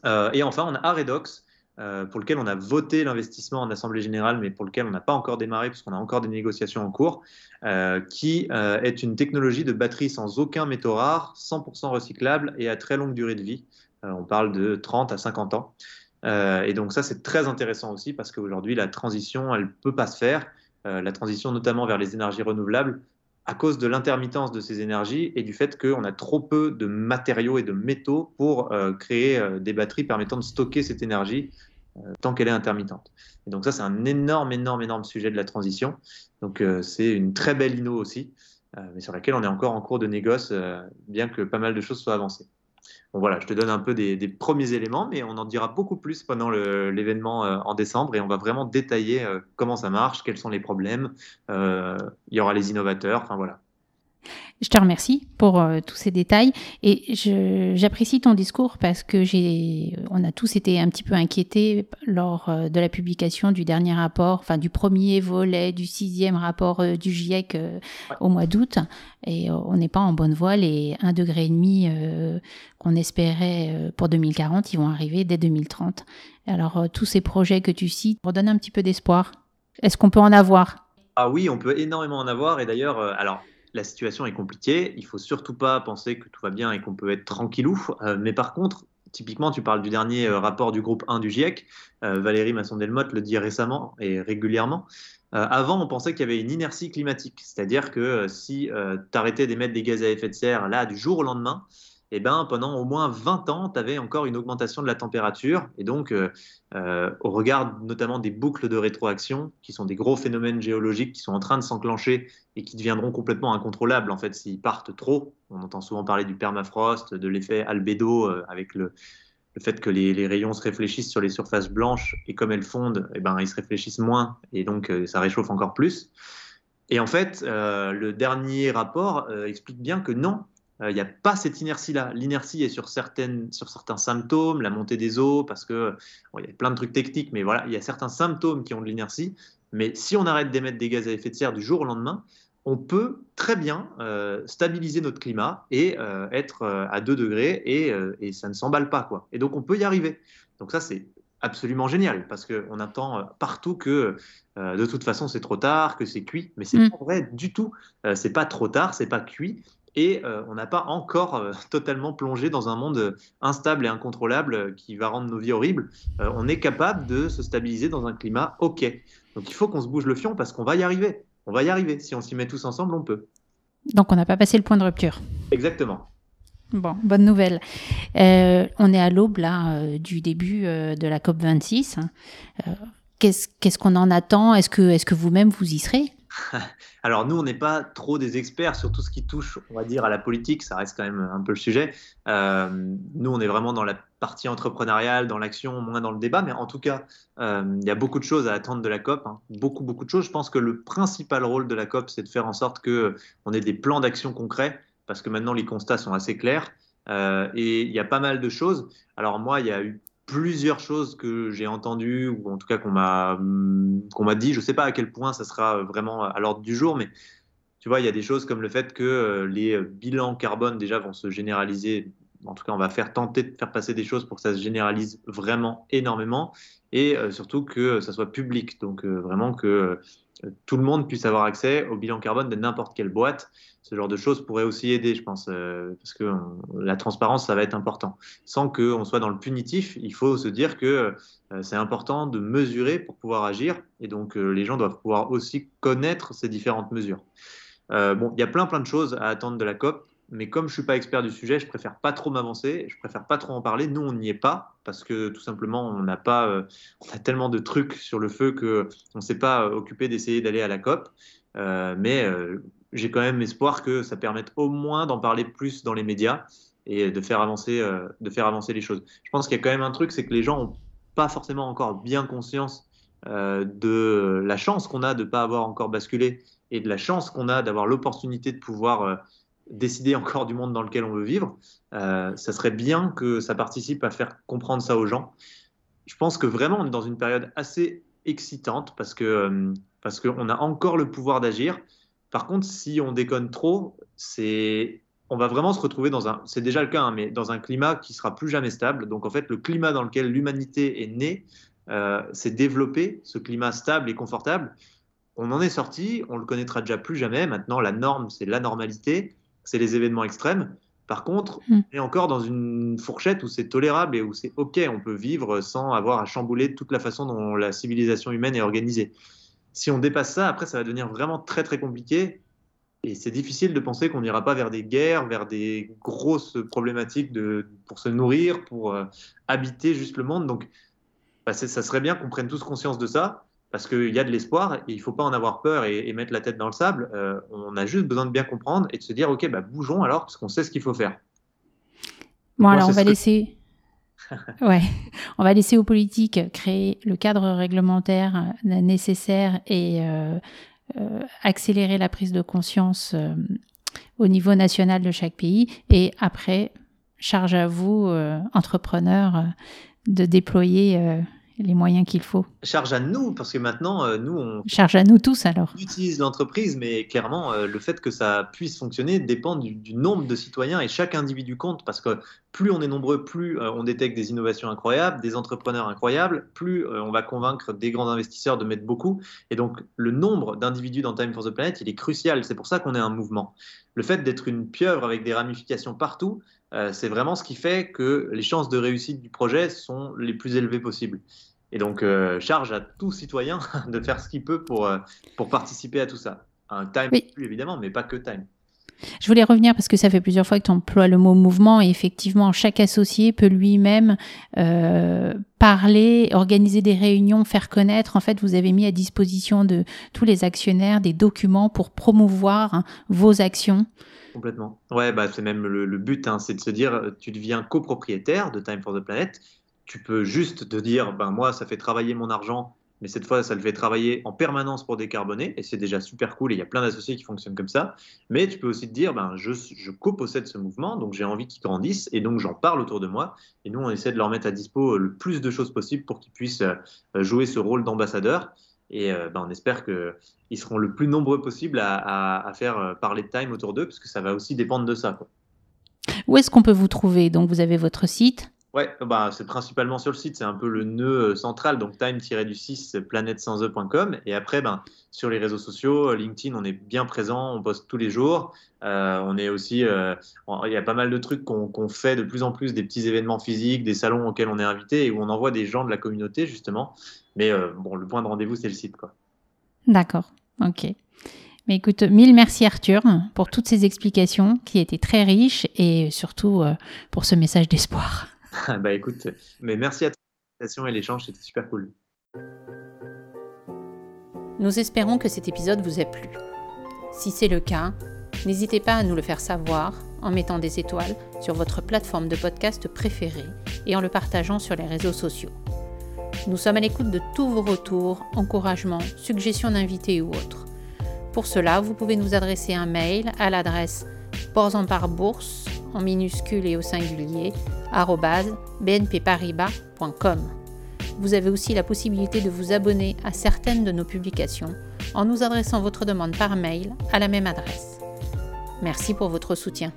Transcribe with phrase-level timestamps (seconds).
[0.05, 1.43] Euh, et enfin, on a Aredox,
[1.79, 4.99] euh, pour lequel on a voté l'investissement en Assemblée générale, mais pour lequel on n'a
[4.99, 7.21] pas encore démarré, puisqu'on a encore des négociations en cours,
[7.63, 12.67] euh, qui euh, est une technologie de batterie sans aucun métaux rares, 100% recyclable et
[12.67, 13.65] à très longue durée de vie.
[14.03, 15.73] on parle de 30 à 50 ans.
[16.25, 19.95] Euh, et donc ça, c'est très intéressant aussi parce qu'aujourd'hui, la transition, elle ne peut
[19.95, 20.45] pas se faire.
[20.85, 23.01] Euh, la transition notamment vers les énergies renouvelables
[23.45, 26.85] à cause de l'intermittence de ces énergies et du fait qu'on a trop peu de
[26.85, 31.51] matériaux et de métaux pour euh, créer des batteries permettant de stocker cette énergie
[32.21, 33.11] tant qu'elle est intermittente.
[33.47, 35.95] Et donc ça, c'est un énorme, énorme, énorme sujet de la transition.
[36.41, 38.31] Donc c'est une très belle inno aussi,
[38.93, 40.53] mais sur laquelle on est encore en cours de négoce,
[41.07, 42.45] bien que pas mal de choses soient avancées.
[43.13, 45.67] Bon, voilà, je te donne un peu des, des, premiers éléments, mais on en dira
[45.67, 49.89] beaucoup plus pendant l'événement euh, en décembre et on va vraiment détailler euh, comment ça
[49.89, 51.13] marche, quels sont les problèmes.
[51.49, 51.97] Euh,
[52.29, 53.61] il y aura les innovateurs, enfin voilà.
[54.61, 56.51] Je te remercie pour euh, tous ces détails
[56.83, 57.15] et
[57.75, 62.49] j'apprécie ton discours parce que j'ai, on a tous été un petit peu inquiétés lors
[62.49, 66.95] euh, de la publication du dernier rapport, enfin du premier volet du sixième rapport euh,
[66.95, 67.79] du GIEC euh,
[68.19, 68.79] au mois d'août
[69.25, 70.55] et euh, on n'est pas en bonne voie.
[70.55, 72.39] Les 1,5 degré et demi euh,
[72.77, 76.05] qu'on espérait pour 2040, ils vont arriver dès 2030.
[76.47, 79.31] Alors tous ces projets que tu cites redonnent un petit peu d'espoir.
[79.81, 80.87] Est-ce qu'on peut en avoir?
[81.15, 83.41] Ah oui, on peut énormément en avoir et d'ailleurs, alors
[83.73, 84.93] la situation est compliquée.
[84.97, 87.85] Il faut surtout pas penser que tout va bien et qu'on peut être tranquillou.
[88.01, 91.29] Euh, mais par contre, typiquement, tu parles du dernier euh, rapport du groupe 1 du
[91.29, 91.65] GIEC.
[92.03, 94.85] Euh, Valérie Masson-Delmotte le dit récemment et régulièrement.
[95.35, 98.69] Euh, avant, on pensait qu'il y avait une inertie climatique, c'est-à-dire que si
[99.11, 101.65] tu arrêtais d'émettre des gaz à effet de serre là du jour au lendemain,
[102.11, 105.69] eh ben, pendant au moins 20 ans, tu avais encore une augmentation de la température.
[105.77, 106.31] Et donc, euh,
[106.73, 111.21] euh, au regard notamment des boucles de rétroaction, qui sont des gros phénomènes géologiques qui
[111.21, 115.35] sont en train de s'enclencher et qui deviendront complètement incontrôlables en fait s'ils partent trop.
[115.51, 118.93] On entend souvent parler du permafrost, de l'effet albédo euh, avec le,
[119.61, 123.19] fait que les, rayons se réfléchissent sur les surfaces blanches et comme elles fondent, eh
[123.19, 126.09] ben, ils se réfléchissent moins et donc euh, ça réchauffe encore plus.
[126.91, 130.45] Et en fait, le dernier rapport explique bien que non,
[130.79, 132.11] il euh, n'y a pas cette inertie-là.
[132.13, 135.95] L'inertie est sur, certaines, sur certains symptômes, la montée des eaux, parce que
[136.33, 138.63] bon, il y a plein de trucs techniques, mais voilà, il y a certains symptômes
[138.63, 139.35] qui ont de l'inertie.
[139.71, 142.23] Mais si on arrête d'émettre des gaz à effet de serre du jour au lendemain,
[142.65, 147.61] on peut très bien euh, stabiliser notre climat et euh, être euh, à 2 degrés
[147.65, 149.03] et, et ça ne s'emballe pas.
[149.03, 149.27] Quoi.
[149.31, 150.19] Et donc on peut y arriver.
[150.59, 151.05] Donc ça, c'est
[151.41, 154.17] absolument génial parce qu'on attend partout que
[154.57, 156.89] de toute façon c'est trop tard, que c'est cuit, mais c'est mmh.
[156.89, 157.71] pas vrai du tout.
[158.13, 159.63] C'est pas trop tard, c'est pas cuit
[159.95, 164.53] et euh, on n'a pas encore euh, totalement plongé dans un monde instable et incontrôlable
[164.53, 165.89] euh, qui va rendre nos vies horribles.
[166.19, 168.81] Euh, on est capable de se stabiliser dans un climat OK.
[169.35, 171.23] Donc il faut qu'on se bouge le fion parce qu'on va y arriver.
[171.45, 171.99] On va y arriver.
[171.99, 173.27] Si on s'y met tous ensemble, on peut.
[173.93, 175.19] Donc on n'a pas passé le point de rupture.
[175.51, 176.09] Exactement.
[176.71, 177.59] Bon, bonne nouvelle.
[178.15, 181.97] Euh, on est à l'aube là euh, du début euh, de la COP 26.
[183.17, 184.53] Qu'est-ce qu'on en attend?
[184.53, 186.13] Est-ce que, est que vous-même vous y serez?
[187.03, 189.83] Alors nous, on n'est pas trop des experts sur tout ce qui touche, on va
[189.83, 190.63] dire, à la politique.
[190.63, 191.93] Ça reste quand même un peu le sujet.
[192.25, 196.41] nous, on est vraiment dans la partie entrepreneuriale, dans l'action, moins dans le débat.
[196.41, 197.03] Mais en tout cas,
[197.39, 199.25] il y a beaucoup de choses à attendre de la COP.
[199.25, 199.39] Hein.
[199.49, 200.25] Beaucoup, beaucoup de choses.
[200.25, 203.53] Je pense que le principal rôle de la COP, c'est de faire en sorte qu'on
[203.53, 206.71] ait des plans d'action concrets parce que maintenant les constats sont assez clairs.
[207.09, 208.87] Euh, et il y a pas mal de choses.
[209.17, 212.77] Alors moi, il y a eu plusieurs choses que j'ai entendues, ou en tout cas
[212.77, 213.39] qu'on m'a
[214.13, 214.53] qu'on m'a dit.
[214.53, 217.09] Je ne sais pas à quel point ça sera vraiment à l'ordre du jour, mais
[217.79, 220.77] tu vois, il y a des choses comme le fait que euh, les bilans carbone
[220.77, 222.11] déjà vont se généraliser.
[222.45, 224.53] En tout cas, on va faire tenter de faire passer des choses pour que ça
[224.53, 226.53] se généralise vraiment énormément
[226.91, 228.79] et euh, surtout que ça soit public.
[228.79, 229.99] Donc vraiment que
[230.65, 233.51] tout le monde puisse avoir accès au bilan carbone de n'importe quelle boîte.
[233.81, 236.31] Ce genre de choses pourrait aussi aider, je pense, euh, parce que
[236.77, 238.17] la transparence, ça va être important.
[238.45, 241.15] Sans qu'on soit dans le punitif, il faut se dire que
[241.51, 245.31] euh, c'est important de mesurer pour pouvoir agir, et donc euh, les gens doivent pouvoir
[245.31, 247.23] aussi connaître ces différentes mesures.
[247.89, 250.67] bon, il y a plein plein de choses à attendre de la COP mais comme
[250.67, 253.53] je suis pas expert du sujet, je préfère pas trop m'avancer, je préfère pas trop
[253.53, 253.87] en parler.
[253.87, 256.63] Nous, on n'y est pas parce que tout simplement, on n'a pas, euh,
[257.01, 260.41] on a tellement de trucs sur le feu que on s'est pas euh, occupé d'essayer
[260.41, 261.09] d'aller à la COP.
[261.57, 262.25] Euh, mais
[262.93, 266.45] j'ai quand même espoir que ça permette au moins d'en parler plus dans les médias
[266.85, 267.83] et de faire avancer,
[268.21, 269.03] de faire avancer les choses.
[269.23, 270.73] Je pense qu'il y a quand même un truc, c'est que les gens ont
[271.15, 272.87] pas forcément encore bien conscience
[273.25, 277.49] de la chance qu'on a de pas avoir encore basculé et de la chance qu'on
[277.49, 279.23] a d'avoir l'opportunité de pouvoir
[279.69, 281.57] décider encore du monde dans lequel on veut vivre,
[281.93, 285.33] euh, ça serait bien que ça participe à faire comprendre ça aux gens.
[286.05, 290.49] Je pense que vraiment, on est dans une période assez excitante parce euh, parce qu'on
[290.49, 291.77] a encore le pouvoir d'agir.
[292.31, 296.61] Par contre, si on déconne trop, c'est on va vraiment se retrouver dans un, c'est
[296.61, 299.07] déjà le cas, hein, mais dans un climat qui sera plus jamais stable.
[299.07, 301.45] Donc en fait, le climat dans lequel l'humanité est née
[301.89, 304.75] euh, s'est développé, ce climat stable et confortable.
[305.35, 307.47] On en est sorti, on le connaîtra déjà plus jamais.
[307.47, 309.35] Maintenant, la norme, c'est la normalité
[309.69, 310.75] c'est les événements extrêmes.
[311.05, 311.81] Par contre, hmm.
[311.93, 315.13] on est encore dans une fourchette où c'est tolérable et où c'est OK, on peut
[315.13, 319.11] vivre sans avoir à chambouler toute la façon dont la civilisation humaine est organisée.
[319.71, 322.41] Si on dépasse ça, après, ça va devenir vraiment très très compliqué.
[323.03, 327.31] Et c'est difficile de penser qu'on n'ira pas vers des guerres, vers des grosses problématiques
[327.31, 329.05] de, pour se nourrir, pour euh,
[329.47, 330.47] habiter juste le monde.
[330.47, 330.67] Donc,
[331.45, 334.31] bah, ça serait bien qu'on prenne tous conscience de ça parce qu'il y a de
[334.31, 336.71] l'espoir et il ne faut pas en avoir peur et, mettre la tête dans le
[336.71, 337.09] sable.
[337.13, 340.01] Euh, on a juste besoin de bien comprendre et de se dire, OK, bah, bougeons
[340.03, 341.17] alors, parce qu'on sait ce qu'il faut faire.
[342.57, 343.57] Bon, alors on va laisser...
[344.61, 344.81] ouais,
[345.37, 350.39] on va laisser aux politiques créer le cadre réglementaire euh, nécessaire et euh,
[351.43, 353.15] accélérer la prise de conscience
[354.17, 355.67] au niveau national de chaque pays.
[355.91, 356.73] Et après,
[357.17, 358.07] charge à vous,
[358.53, 359.45] entrepreneurs,
[360.07, 361.21] de déployer
[361.63, 362.45] les moyens qu'il faut.
[362.63, 364.63] Charge à nous, parce que maintenant, euh, nous, on...
[364.67, 365.73] Charge à nous tous alors.
[365.79, 370.35] utilise l'entreprise, mais clairement, euh, le fait que ça puisse fonctionner dépend du, nombre de
[370.35, 372.19] citoyens et chaque individu compte, parce que
[372.51, 376.87] plus on est nombreux, plus euh, on détecte des innovations incroyables, des entrepreneurs incroyables, plus
[376.87, 379.21] on va convaincre des grands investisseurs de mettre beaucoup.
[379.49, 382.43] Et donc, le nombre d'individus dans Time for the Planet, il est crucial.
[382.43, 383.53] C'est pour ça qu'on est un mouvement.
[383.95, 386.41] Le fait d'être une pieuvre avec des ramifications partout,
[386.91, 390.55] c'est vraiment ce qui fait que les chances de réussite du projet sont les plus
[390.55, 391.19] élevées possibles.
[391.71, 394.97] Et donc, euh, charge à tout citoyen de faire ce qu'il peut pour, euh,
[395.37, 396.45] pour participer à tout ça.
[396.69, 398.45] Un time, évidemment, mais pas que time.
[399.21, 401.81] Je voulais revenir parce que ça fait plusieurs fois que tu emploies le mot mouvement
[401.81, 404.17] et effectivement, chaque associé peut lui-même
[404.57, 408.17] euh, parler, organiser des réunions, faire connaître.
[408.17, 412.73] En fait, vous avez mis à disposition de tous les actionnaires des documents pour promouvoir
[412.73, 413.85] hein, vos actions.
[414.33, 414.79] Complètement.
[414.91, 418.59] Ouais, bah, c'est même le, but, hein, c'est de se dire, tu deviens copropriétaire de
[418.59, 419.39] Time for the Planet
[419.89, 423.41] tu peux juste te dire, ben moi, ça fait travailler mon argent, mais cette fois,
[423.41, 426.59] ça le fait travailler en permanence pour décarboner, et c'est déjà super cool, et il
[426.59, 427.95] y a plein d'associés qui fonctionnent comme ça.
[428.29, 431.47] Mais tu peux aussi te dire, ben, je, je copossède ce mouvement, donc j'ai envie
[431.47, 434.29] qu'il grandisse, et donc j'en parle autour de moi, et nous, on essaie de leur
[434.29, 436.75] mettre à dispo le plus de choses possible pour qu'ils puissent euh,
[437.15, 438.51] jouer ce rôle d'ambassadeur.
[438.91, 443.23] Et euh, ben, on espère qu'ils seront le plus nombreux possible à, faire euh, parler
[443.23, 445.19] de Time autour d'eux, parce que ça va aussi dépendre de ça.
[446.27, 447.29] Où est-ce qu'on peut vous trouver?
[447.29, 450.69] Donc, vous avez votre site Ouais, bah, c'est principalement sur le site, c'est un peu
[450.69, 454.17] le nœud euh, central, donc time-du-6 planète-sans-e.com.
[454.27, 457.87] Et après, ben, sur les réseaux sociaux, euh, LinkedIn, on est bien présent, on poste
[457.87, 458.53] tous les jours.
[458.83, 462.43] Euh, on est aussi, il y a pas mal de trucs qu'on fait de plus
[462.43, 465.29] en plus, des petits événements physiques, des salons auxquels on est invité et où on
[465.29, 466.93] envoie des gens de la communauté, justement.
[467.35, 468.95] Mais bon, le point de rendez-vous, c'est le site.
[468.95, 469.13] quoi.
[469.87, 470.93] D'accord, ok.
[471.69, 473.03] Mais écoute, mille merci Arthur
[473.35, 476.73] pour toutes ces explications qui étaient très riches et surtout euh,
[477.11, 478.27] pour ce message d'espoir.
[478.79, 479.27] Bah écoute,
[479.59, 481.91] mais merci à toi et l'échange, c'était super cool.
[484.59, 486.29] Nous espérons que cet épisode vous a plu.
[487.13, 487.93] Si c'est le cas,
[488.45, 492.35] n'hésitez pas à nous le faire savoir en mettant des étoiles sur votre plateforme de
[492.35, 493.45] podcast préférée
[493.85, 495.51] et en le partageant sur les réseaux sociaux.
[496.47, 500.65] Nous sommes à l'écoute de tous vos retours, encouragements, suggestions d'invités ou autres.
[501.31, 504.05] Pour cela, vous pouvez nous adresser un mail à l'adresse
[504.53, 507.53] bourse en minuscule et au singulier
[508.81, 510.39] bnpparibas.com.
[511.19, 514.73] Vous avez aussi la possibilité de vous abonner à certaines de nos publications
[515.13, 517.99] en nous adressant votre demande par mail à la même adresse.
[518.81, 519.91] Merci pour votre soutien.